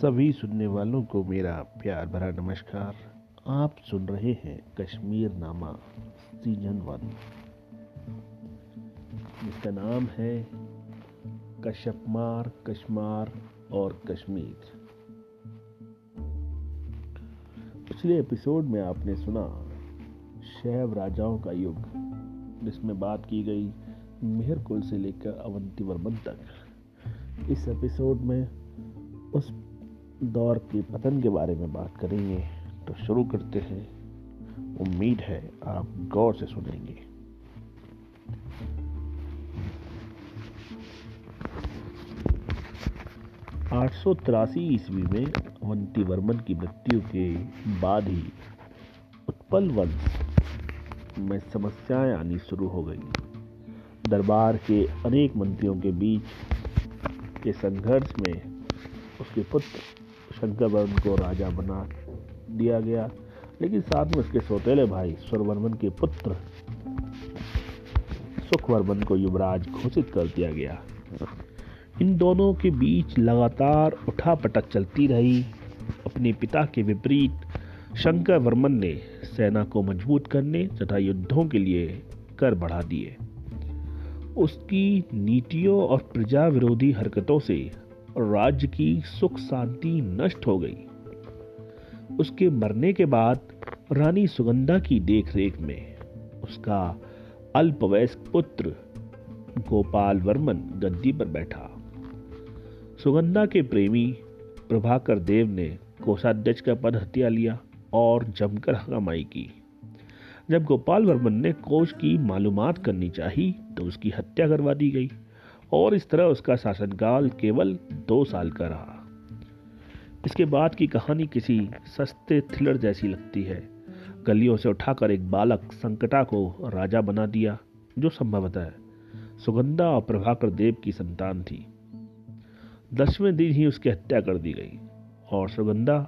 सभी 0.01 0.31
सुनने 0.31 0.67
वालों 0.67 1.03
को 1.03 1.23
मेरा 1.23 1.61
प्यार 1.81 2.05
भरा 2.05 2.29
नमस्कार। 2.31 3.18
आप 3.49 3.75
सुन 3.89 4.07
रहे 4.07 4.33
हैं 4.33 4.73
कश्मीर 4.81 5.31
नामा, 5.31 5.79
सीज़न 6.35 6.77
वन। 6.77 6.97
जिसका 9.45 9.71
नाम 9.71 10.05
है 10.05 10.47
कश्यपमार, 11.65 12.51
कश्मार 12.67 13.31
और 13.71 14.01
कश्मीर। 14.11 14.57
पिछले 17.87 18.19
एपिसोड 18.19 18.63
में 18.63 18.81
आपने 18.81 19.15
सुना 19.15 19.69
शैव 20.41 20.93
राजाओं 20.93 21.39
का 21.39 21.51
युग, 21.51 21.75
जिसमें 22.63 22.99
बात 22.99 23.25
की 23.25 23.43
गई 23.43 23.73
मेहर 24.23 24.59
कुल 24.59 24.81
से 24.81 24.97
लेकर 24.97 25.31
अवंती 25.31 25.83
वर्मन 25.83 26.15
तक। 26.15 26.39
इस 27.49 27.67
एपिसोड 27.67 28.21
में 28.21 28.49
उस 29.31 29.51
दौर 30.23 30.57
के 30.57 30.81
पतन 30.81 31.21
के 31.21 31.29
बारे 31.29 31.55
में 31.55 31.73
बात 31.73 31.97
करेंगे। 31.97 32.58
तो 32.89 32.95
शुरू 33.05 33.23
करते 33.23 33.59
हैं। 33.59 33.87
उम्मीद 34.77 35.19
है 35.19 35.51
आप 35.65 35.87
गौर 35.97 36.35
से 36.35 36.45
सुनेंगे। 36.45 36.99
आठ 43.75 43.93
सौ 43.93 44.13
तिरासी 44.13 44.59
ईस्वी 44.59 45.01
में 45.01 45.25
अवंती 45.63 46.03
वर्मन 46.03 46.37
की 46.37 46.55
मृत्यु 46.55 47.01
के 47.01 47.35
बाद 47.81 48.07
ही 48.07 48.23
उत्पल 49.29 49.69
वंश 49.69 50.19
में 51.19 51.39
समस्याएँ 51.39 52.13
आनी 52.13 52.37
शुरू 52.37 52.67
हो 52.67 52.83
गई। 52.83 52.99
दरबार 54.09 54.57
के 54.57 54.85
अनेक 54.85 55.35
मंत्रियों 55.35 55.75
के 55.75 55.91
बीच 55.91 56.23
के 57.43 57.51
संघर्ष 57.51 58.13
में 58.21 58.65
उसके 59.21 59.43
पुत्र 59.43 59.79
शंकर 60.35 60.65
वर्मन 60.65 60.93
को 60.93 61.15
राजा 61.15 61.49
बना 61.49 61.89
दिया 62.49 62.79
गया। 62.79 63.09
लेकिन 63.61 63.81
साथ 63.81 64.05
में 64.05 64.19
उसके 64.19 64.39
सौतेले 64.39 64.85
भाई 64.85 65.11
स्वरवर्मन 65.11 65.73
के 65.73 65.89
पुत्र 65.89 66.33
सुखवर्मन 68.43 69.03
को 69.03 69.17
युवराज 69.17 69.69
घोषित 69.69 70.11
कर 70.11 70.23
दिया 70.23 70.51
गया। 70.51 70.83
इन 72.01 72.17
दोनों 72.17 72.53
के 72.53 72.69
बीच 72.69 73.19
लगातार 73.19 73.91
उठापटक 74.07 74.67
चलती 74.67 75.07
रही। 75.07 75.43
अपने 76.05 76.33
पिता 76.33 76.65
के 76.65 76.81
विपरीत 76.81 77.31
शंकर 77.97 78.37
वर्मन 78.37 78.71
ने 78.71 78.95
सेना 79.23 79.63
को 79.63 79.83
मज़बूत 79.83 80.27
करने 80.27 80.67
तथा 80.67 80.97
युद्धों 80.97 81.45
के 81.45 81.57
लिए 81.57 82.03
कर 82.39 82.55
बढ़ा 82.55 82.81
दिए। 82.81 83.15
उसकी 84.37 85.03
नीतियों 85.13 85.81
और 85.81 85.97
प्रजा 85.97 86.47
विरोधी 86.47 86.91
हरकतों 86.91 87.39
से 87.39 87.71
राज्य 88.17 88.67
की 88.67 89.01
सुख 89.05 89.37
शांति 89.37 90.01
नष्ट 90.01 90.47
हो 90.47 90.57
गई। 90.57 90.77
उसके 92.19 92.49
मरने 92.49 92.93
के 92.93 93.05
बाद 93.05 93.39
रानी 93.91 94.27
सुगंधा 94.27 94.79
की 94.79 94.99
देखरेख 94.99 95.59
में 95.61 95.97
उसका 96.43 97.01
अल्पवयस्क 97.55 98.19
पुत्र 98.31 98.75
गोपाल 99.59 100.17
वर्मन 100.17 100.57
गद्दी 100.75 101.11
पर 101.11 101.25
बैठा। 101.25 101.69
सुगंधा 103.03 103.45
के 103.45 103.61
प्रेमी 103.61 104.17
प्रभाकर 104.69 105.19
देव 105.19 105.47
ने 105.47 105.67
कोषाध्यक्ष 106.03 106.61
का 106.61 106.73
पद 106.75 106.95
हत्या 106.95 107.29
लिया 107.29 107.59
और 107.93 108.23
जमकर 108.23 108.75
हंगामाई 108.75 109.23
की। 109.23 109.49
जब 110.51 110.63
गोपाल 110.63 111.05
वर्मन 111.05 111.33
ने 111.33 111.51
कोष 111.53 111.91
की 111.91 112.17
मालूमात 112.17 112.77
करनी 112.77 113.09
चाही 113.09 113.51
तो 113.77 113.83
उसकी 113.83 114.09
हत्या 114.09 114.47
करवा 114.47 114.73
दी 114.73 114.89
गई 114.91 115.09
और 115.73 115.95
इस 115.95 116.09
तरह 116.09 116.23
उसका 116.23 116.55
शासनकाल 116.55 117.29
केवल 117.29 117.77
दो 118.07 118.23
साल 118.25 118.51
का 118.51 118.67
रहा। 118.67 118.98
इसके 120.25 120.45
बाद 120.45 120.75
की 120.75 120.87
कहानी 120.87 121.27
किसी 121.27 121.69
सस्ते 121.97 122.41
थ्रिलर 122.41 122.77
जैसी 122.77 123.07
लगती 123.07 123.43
है। 123.43 123.61
गलियों 124.27 124.57
से 124.57 124.69
उठाकर 124.69 125.11
एक 125.11 125.29
बालक 125.31 125.71
संकटा 125.73 126.23
को 126.23 126.69
राजा 126.73 127.01
बना 127.01 127.25
दिया, 127.25 127.57
जो 127.99 128.09
संभवतः 128.09 128.71
सुगंधा 129.45 129.89
और 129.89 130.01
प्रभाकर 130.01 130.49
देव 130.49 130.75
की 130.83 130.91
संतान 130.91 131.43
थी। 131.43 131.65
दसवें 132.93 133.35
दिन 133.35 133.51
ही 133.51 133.65
उसकी 133.65 133.89
हत्या 133.89 134.21
कर 134.21 134.37
दी 134.37 134.53
गई 134.53 134.79
और 135.31 135.49
सुगंधा 135.49 135.99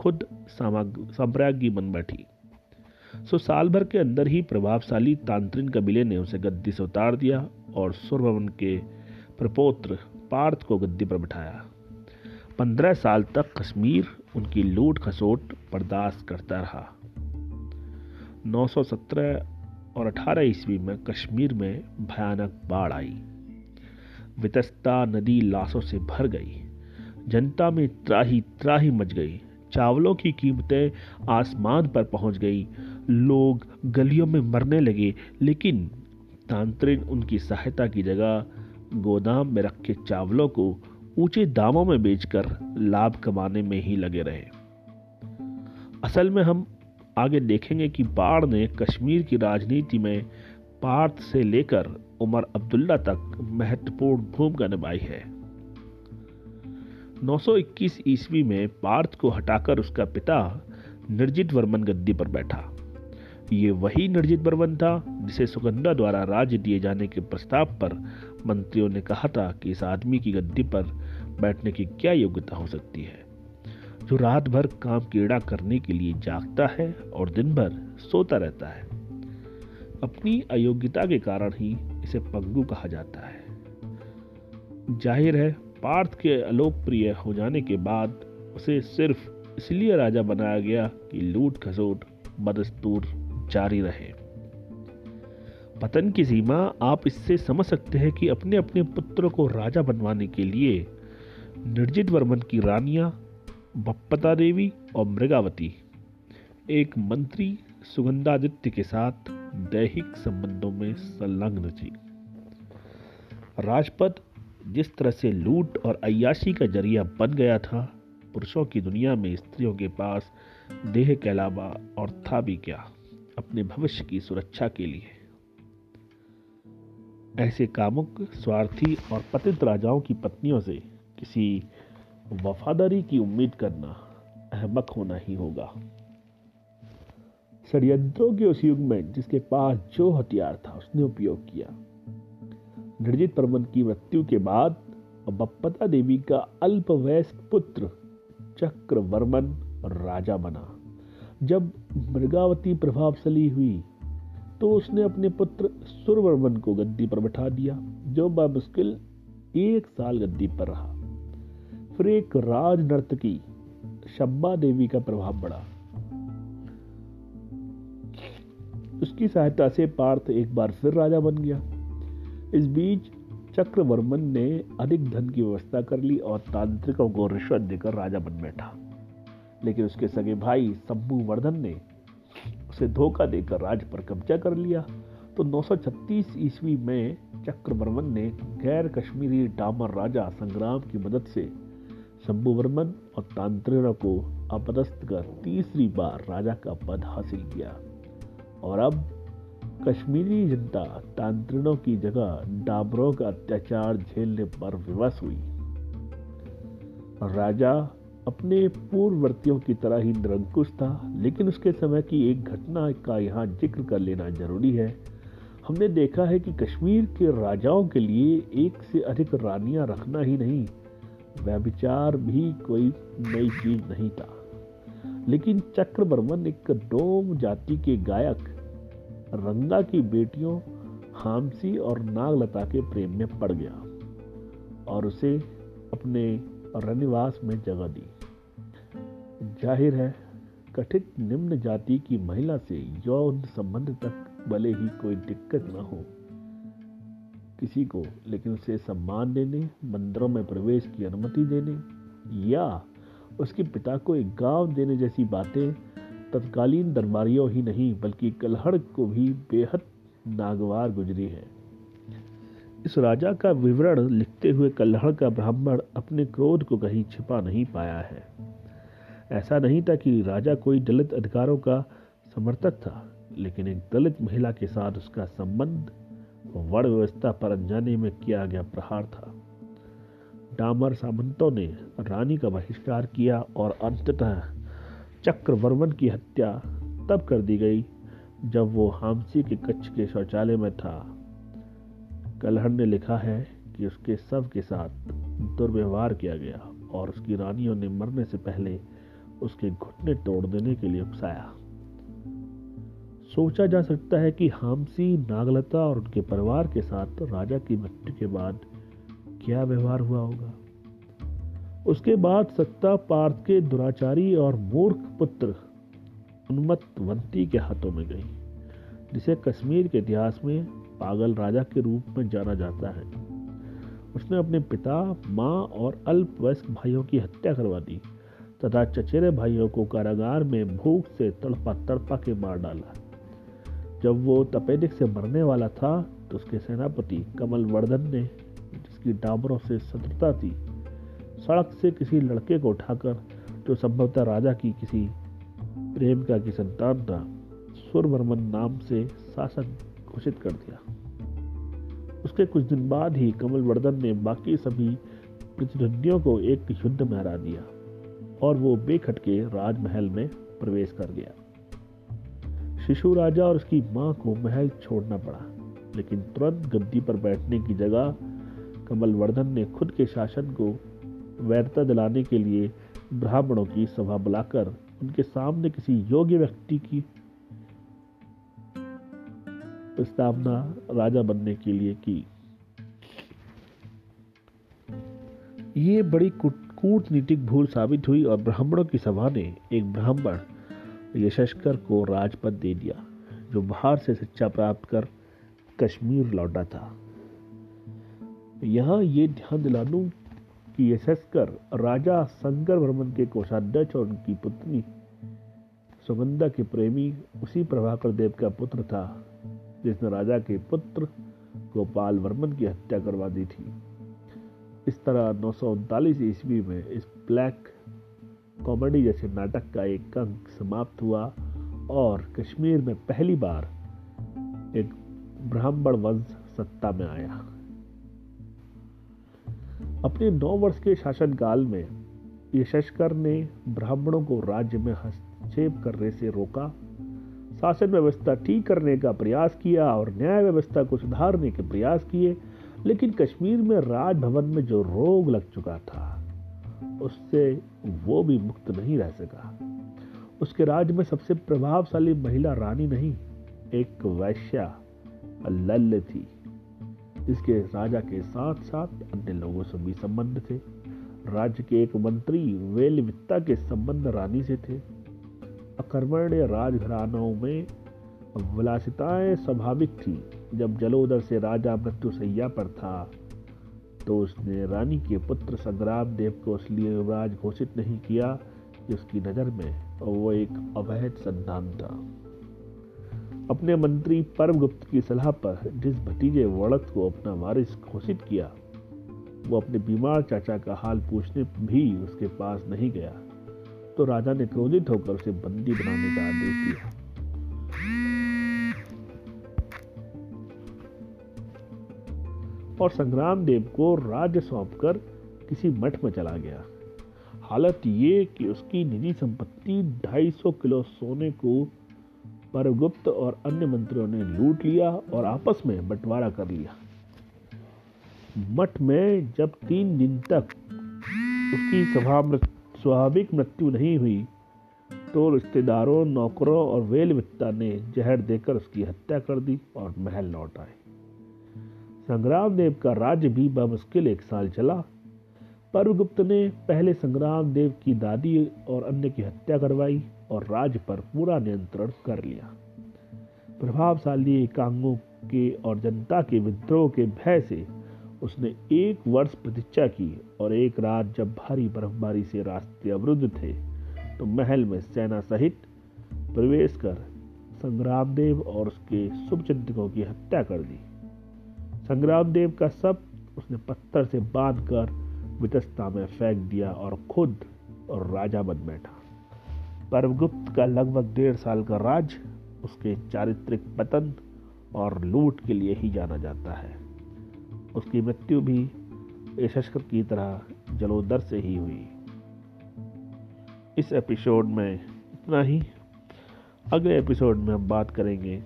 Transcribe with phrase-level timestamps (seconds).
[0.00, 2.24] खुद साम्राज्ञी बन बैठी।
[3.24, 7.48] सो साल भर के अंदर ही प्रभावशाली तांत्रिन कबीले ने उसे गद्दी से उतार दिया
[7.74, 8.76] और सुरभवन के
[9.38, 9.98] प्रपोत्र
[10.30, 11.64] पार्थ को गद्दी पर बिठाया।
[12.58, 17.00] पंद्रह साल तक कश्मीर उनकी लूट खसोट बर्दाश्त करता रहा।
[18.46, 19.46] 917
[19.96, 23.22] और 18 ईस्वी में कश्मीर में भयानक बाढ़ आई।
[24.38, 26.62] वितस्ता नदी लाशों से भर गई।
[27.28, 29.40] जनता में त्राही त्राही मच गई।
[29.72, 30.90] चावलों की कीमतें
[31.28, 32.68] आसमान पर पहुँच गई।
[33.10, 35.90] लोग गलियों में मरने लगे, लेकिन
[36.48, 38.44] तांत्रिन उनकी सहायता की जगह
[38.94, 40.78] गोदाम में रखे चावलों को
[41.18, 44.44] ऊँचे दामों में बेचकर लाभ कमाने में ही लगे रहे।
[46.04, 46.66] असल में हम
[47.18, 50.24] आगे देखेंगे कि बाढ़ ने कश्मीर की राजनीति में
[50.82, 55.24] पार्थ से लेकर उमर अब्दुल्ला तक महत्वपूर्ण भूमिका निभाई है।
[57.24, 60.66] 921 ईस्वी में पार्थ को हटाकर उसका पिता
[61.10, 62.76] निर्जित वर्मन गद्दी पर बैठा।
[63.52, 68.04] ये वही निर्जित वर्मन था जिसे सुगंधा द्वारा राज्य दिए जाने के प्रस्ताव पर
[68.46, 70.82] मंत्रियों ने कहा था कि इस आदमी की गद्दी पर
[71.40, 73.24] बैठने की क्या योग्यता हो सकती है?
[74.04, 78.68] जो रात भर काम कीड़ा करने के लिए जागता है और दिन भर सोता रहता
[78.68, 78.82] है,
[80.02, 83.44] अपनी अयोग्यता के कारण ही इसे पंगु कहा जाता है।
[84.98, 85.50] ज़ाहिर है,
[85.82, 88.20] पार्थ के अलोकप्रिय हो जाने के बाद
[88.56, 89.28] उसे सिर्फ़
[89.58, 92.04] इसलिए राजा बनाया गया कि लूट खसोट
[92.40, 93.06] बदस्तूर
[93.50, 94.25] जारी रहे।
[95.82, 100.26] पतन की सीमा आप इससे समझ सकते हैं कि अपने अपने पुत्र को राजा बनवाने
[100.26, 100.86] के लिए
[101.66, 103.10] निर्जित वर्मन की रानियाँ,
[103.76, 105.74] बप्पता देवी और मृगावती,
[106.70, 107.58] एक मंत्री
[107.96, 109.12] सुगंधादित्य के साथ
[109.54, 111.92] दैहिक संबंधों में संलग्न थी।
[113.60, 114.14] राजपथ
[114.68, 117.92] जिस तरह से लूट और अयाशी का ज़रिया बन गया था,
[118.34, 120.32] पुरुषों की दुनिया में स्त्रियों के पास
[120.86, 122.90] देह के अलावा और था भी क्या
[123.38, 125.06] अपने भविष्य की सुरक्षा के लिए?
[127.38, 130.82] ऐसे कामुक स्वार्थी और पतित राजाओं की पत्नियों से
[131.18, 131.64] किसी
[132.42, 133.96] वफादारी की उम्मीद करना
[134.52, 135.72] अहमक होना ही होगा।
[137.72, 141.66] षडयंत्रों के उस युग में जिसके पास जो हथियार था, उसने उपयोग किया।
[143.00, 144.76] निर्जित परमन की मृत्यु के बाद
[145.30, 147.90] बप्पता देवी का अल्पवयस्क पुत्र
[148.58, 149.44] चक्रवर्मन
[149.84, 150.76] राजा बना।
[151.42, 153.84] जब मृगावती प्रभावशाली हुई
[154.60, 158.96] तो उसने अपने पुत्र सुरवर्मन को गद्दी पर बैठा दिया, जो मुश्किल
[159.56, 160.96] एक साल गद्दी पर रहा।
[161.96, 163.40] फिर एक राज नर्तकी
[164.18, 165.64] शब्बा देवी का प्रभाव बढ़ा।
[169.02, 171.62] उसकी सहायता से पार्थ एक बार फिर राजा बन गया।
[172.54, 173.00] इस बीच
[173.56, 178.42] चक्रवर्मन ने अधिक धन की व्यवस्था कर ली और तांत्रिकों को रिश्वत देकर राजा बन
[178.42, 178.74] बैठा।
[179.64, 181.80] लेकिन उसके सगे भाई शंभु वर्धन ने
[182.76, 184.84] उसे धोखा देकर राज पर कब्जा कर लिया
[185.36, 191.52] तो 936 ईस्वी में चक्रवर्मन ने गैर कश्मीरी डामर राजा संग्राम की मदद से
[192.26, 192.86] शंभुवर्मन
[193.16, 197.76] और तांत्रिणों को अपदस्थ कर तीसरी बार राजा का पद हासिल किया।
[198.62, 199.04] और अब
[199.88, 200.84] कश्मीरी जनता
[201.18, 205.36] तांत्रिणों की जगह डाबरों का अत्याचार झेलने पर विवश हुई।
[207.22, 207.95] राजा
[208.26, 213.46] अपने पूर्ववर्तियों की तरह ही निरंकुश था, लेकिन उसके समय की एक घटना का यहाँ
[213.46, 214.88] ज़िक्र कर लेना ज़रूरी है।
[215.68, 220.36] हमने देखा है कि कश्मीर के राजाओं के लिए एक से अधिक रानियाँ रखना ही
[220.38, 220.66] नहीं,
[221.42, 224.28] व्यभिचार भी कोई नई चीज़ नहीं था।
[225.28, 228.44] लेकिन चक्रवर्मन एक डोम जाति के गायक,
[229.34, 230.58] रंगा की बेटियों,
[231.14, 233.82] हामसी और नागलता के प्रेम में पड़ गया
[234.92, 235.36] और उसे
[235.92, 236.28] अपने
[236.76, 238.02] रनिवास में जगह दी।
[239.42, 240.14] ज़ाहिर है,
[240.76, 246.04] कथित निम्न जाति की महिला से यौन संबंध तक भले ही कोई दिक्कत न हो।
[247.60, 251.78] किसी को लेकिन उसे सम्मान देने, मंदिरों में प्रवेश की अनुमति देने
[252.50, 252.82] या
[253.40, 255.72] उसके पिता को एक गाँव देने जैसी बातें
[256.32, 259.80] तत्कालीन दरबारियों ही नहीं, बल्कि कलहड़ को भी बेहद
[260.26, 261.44] नागवार गुजरी है।
[262.86, 267.64] इस राजा का विवरण लिखते हुए कल्हड़ का ब्राह्मण अपने क्रोध को कहीं छिपा नहीं
[267.64, 268.55] पाया है।
[269.32, 271.84] ऐसा नहीं था कि राजा कोई दलित अधिकारों का
[272.34, 275.90] समर्थक था, लेकिन एक दलित महिला के साथ उसका संबंध
[276.56, 279.34] वर्ण व्यवस्था पर अनजाने में किया गया प्रहार था।
[280.58, 281.66] डामर सामंतों ने
[282.00, 284.42] रानी का बहिष्कार किया और अंततः
[285.24, 286.52] चक्रवर्मन की हत्या
[287.08, 287.84] तब कर दी गई,
[288.44, 291.16] जब वो हामसी के कच्छ के शौचालय में था।
[292.42, 294.88] कलहर ने लिखा है कि उसके सब के साथ
[295.56, 298.80] दुर्व्यवहार किया गया और उसकी रानियों ने मरने से पहले
[299.42, 301.52] उसके घुटने तोड़ देने के लिए उकसाया।
[303.34, 308.14] सोचा जा सकता है कि हामसी, नागलता और उनके परिवार के साथ राजा की मृत्यु
[308.14, 308.58] के बाद
[309.44, 310.52] क्या व्यवहार हुआ होगा?
[311.86, 315.54] उसके बाद सत्ता, पार्थ के दुराचारी और मूर्ख पुत्र
[316.50, 318.24] उन्मत्तवंती के हाथों में गई,
[319.14, 320.64] जिसे कश्मीर के इतिहास में
[321.00, 323.04] पागल राजा के रूप में जाना जाता है।
[324.16, 328.00] उसने अपने पिता, माँ और अल्पवयस्क भाइयों की हत्या करवा दी।
[328.64, 332.94] तथा चचेरे भाइयों को कारागार में भूख से तड़पा तड़पा के मार डाला।
[334.02, 338.22] जब वो तपेदिक से मरने वाला था तो उसके सेनापति कमल वर्धन ने,
[338.74, 340.50] जिसकी डाबरों से शत्रुता थी,
[341.38, 343.14] सड़क से किसी लड़के को उठाकर,
[343.68, 345.08] जो संभवतः राजा की किसी
[345.72, 347.26] प्रेमिका की संतान था
[347.76, 349.64] सुरवर्मन नाम से शासक
[350.06, 350.78] घोषित कर दिया।
[352.24, 354.88] उसके कुछ दिन बाद ही कमल वर्धन ने बाकी सभी
[355.56, 357.62] प्रतिद्वंदियों को एक युद्ध में हरा दिया।
[358.42, 361.32] और वो बेखटके राजमहल में प्रवेश कर गया।
[362.86, 365.40] शिशु राजा और उसकी माँ को महल छोड़ना पड़ा,
[365.96, 368.14] लेकिन तुरंत गद्दी पर बैठने की जगह
[368.88, 370.68] कमल वर्धन ने खुद के शासन को
[371.40, 372.70] वैधता दिलाने के लिए
[373.12, 374.68] ब्राह्मणों की सभा बुलाकर
[375.02, 377.04] उनके सामने किसी योग्य व्यक्ति की
[379.96, 382.26] प्रस्तावना राजा बनने के लिए की।
[385.76, 386.30] ये बड़ी
[386.76, 390.38] कूटनीतिक भूल साबित हुई और ब्राह्मणों की सभा ने एक ब्राह्मण
[391.16, 392.94] यशस्कर को राजपद दे दिया,
[393.52, 395.06] जो बाहर से शिक्षा प्राप्त कर
[395.82, 396.96] कश्मीर लौटा था।
[398.64, 400.08] यहाँ ये ध्यान दिला दूँ
[400.76, 404.84] कि यशस्कर राजा शंकर वर्मन के कोषाध्यक्ष और उनकी पुत्री
[406.06, 409.26] सुगंधा के प्रेमी उसी प्रभाकर देव का पुत्र था,
[409.84, 411.08] जिसने राजा के पुत्र
[411.74, 413.64] गोपाल वर्मन की हत्या करवा दी थी।
[414.88, 417.68] इस तरह नौ सौ उनतालीस ईस्वी में इस ब्लैक
[418.64, 421.32] कॉमेडी जैसे नाटक का एक अंक समाप्त हुआ
[421.90, 423.64] और कश्मीर में पहली बार
[424.76, 424.90] एक
[425.42, 427.46] ब्राह्मण वंश सत्ता में आया।
[430.04, 431.86] अपने नौ वर्ष के शासनकाल में
[432.54, 436.68] यशस्कर ने ब्राह्मणों को राज्य में हस्तक्षेप करने से रोका।
[437.60, 442.36] शासन व्यवस्था ठीक करने का प्रयास किया और न्याय व्यवस्था को सुधारने के प्रयास किए।
[442.86, 446.22] लेकिन कश्मीर में राजभवन में जो रोग लग चुका था,
[447.02, 449.58] उससे वो भी मुक्त नहीं रह सका।
[450.40, 453.14] उसके राज्य में सबसे प्रभावशाली महिला रानी नहीं,
[453.74, 454.80] एक वैश्या
[455.48, 456.28] लल्य थी।
[457.28, 460.56] इसके राजा के साथ साथ अन्य लोगों से भी संबंध थे।
[461.26, 464.74] राज्य के एक मंत्री वेलवित्ता के संबंध रानी से थे।
[465.78, 467.66] अकर्मण्य राजघरानों में
[468.56, 470.24] विलासिताएँ स्वाभाविक थी।
[470.54, 473.10] जब जलोदर से राजा मृत्यु सैया पर था
[474.06, 478.26] तो उसने रानी के पुत्र संग्राम देव को इसलिए युवराज घोषित नहीं किया
[478.78, 481.88] कि उसकी नज़र में वो एक अवैध संतान था।
[483.50, 488.50] अपने मंत्री परमगुप्त की सलाह पर जिस भतीजे वड़क को अपना वारिस घोषित किया,
[489.46, 493.10] वो अपने बीमार चाचा का हाल पूछने भी उसके पास नहीं गया
[493.96, 496.90] तो राजा ने क्रोधित होकर उसे बंदी बनाने का आदेश दिया।
[502.80, 504.98] और संग्राम देव को राज्य सौंपकर
[505.48, 506.62] किसी मठ में चला गया।
[507.42, 511.64] हालत ये कि उसकी निजी संपत्ति 250 किलो सोने को
[512.54, 516.74] परगुप्त और अन्य मंत्रियों ने लूट लिया और आपस में बंटवारा कर लिया।
[518.50, 520.54] मठ में जब तीन दिन तक
[521.54, 524.24] उसकी स्वाभाविक मृत्यु नहीं हुई
[525.14, 530.24] तो रिश्तेदारों, नौकरों और वेल वित्ता ने जहर देकर उसकी हत्या कर दी और महल
[530.24, 530.74] लौट आए।
[532.08, 534.74] संग्राम देव का राज्य भी बमुश्किल एक साल चला।
[535.74, 538.36] परगुप्त ने पहले संग्राम देव की दादी
[538.68, 542.52] और अन्य की हत्या करवाई और राज्य पर पूरा नियंत्रण कर लिया।
[543.60, 544.94] प्रभावशाली एकांगों
[545.26, 547.66] के और जनता के विद्रोह के भय से
[548.22, 553.52] उसने एक वर्ष प्रतीक्षा की और एक रात जब भारी बर्फबारी से रास्ते अवरुद्ध थे
[554.18, 555.56] तो महल में सेना सहित
[556.34, 556.94] प्रवेश कर
[557.62, 560.78] संग्राम देव और उसके शुभचिंतकों की हत्या कर दी।
[561.88, 563.02] संग्राम देव का सब
[563.38, 564.90] उसने पत्थर से बाँध कर
[565.40, 567.44] वितस्ता में फेंक दिया और खुद
[567.90, 568.92] और राजा बन बैठा।
[569.90, 572.14] परमगुप्त का लगभग डेढ़ साल का राज
[572.64, 574.14] उसके चारित्रिक पतन
[574.74, 576.78] और लूट के लिए ही जाना जाता है।
[577.74, 578.70] उसकी मृत्यु भी
[579.38, 580.40] यशस्कर की तरह
[580.74, 581.88] जलोदर से ही हुई।
[583.78, 584.74] इस एपिसोड में
[585.14, 585.62] इतना ही।
[586.72, 588.42] अगले एपिसोड में हम बात करेंगे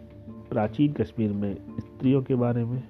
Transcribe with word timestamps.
प्राचीन 0.51 0.93
कश्मीर 0.93 1.33
में 1.33 1.55
स्त्रियों 1.55 2.23
के 2.23 2.35
बारे 2.35 2.65
में। 2.65 2.90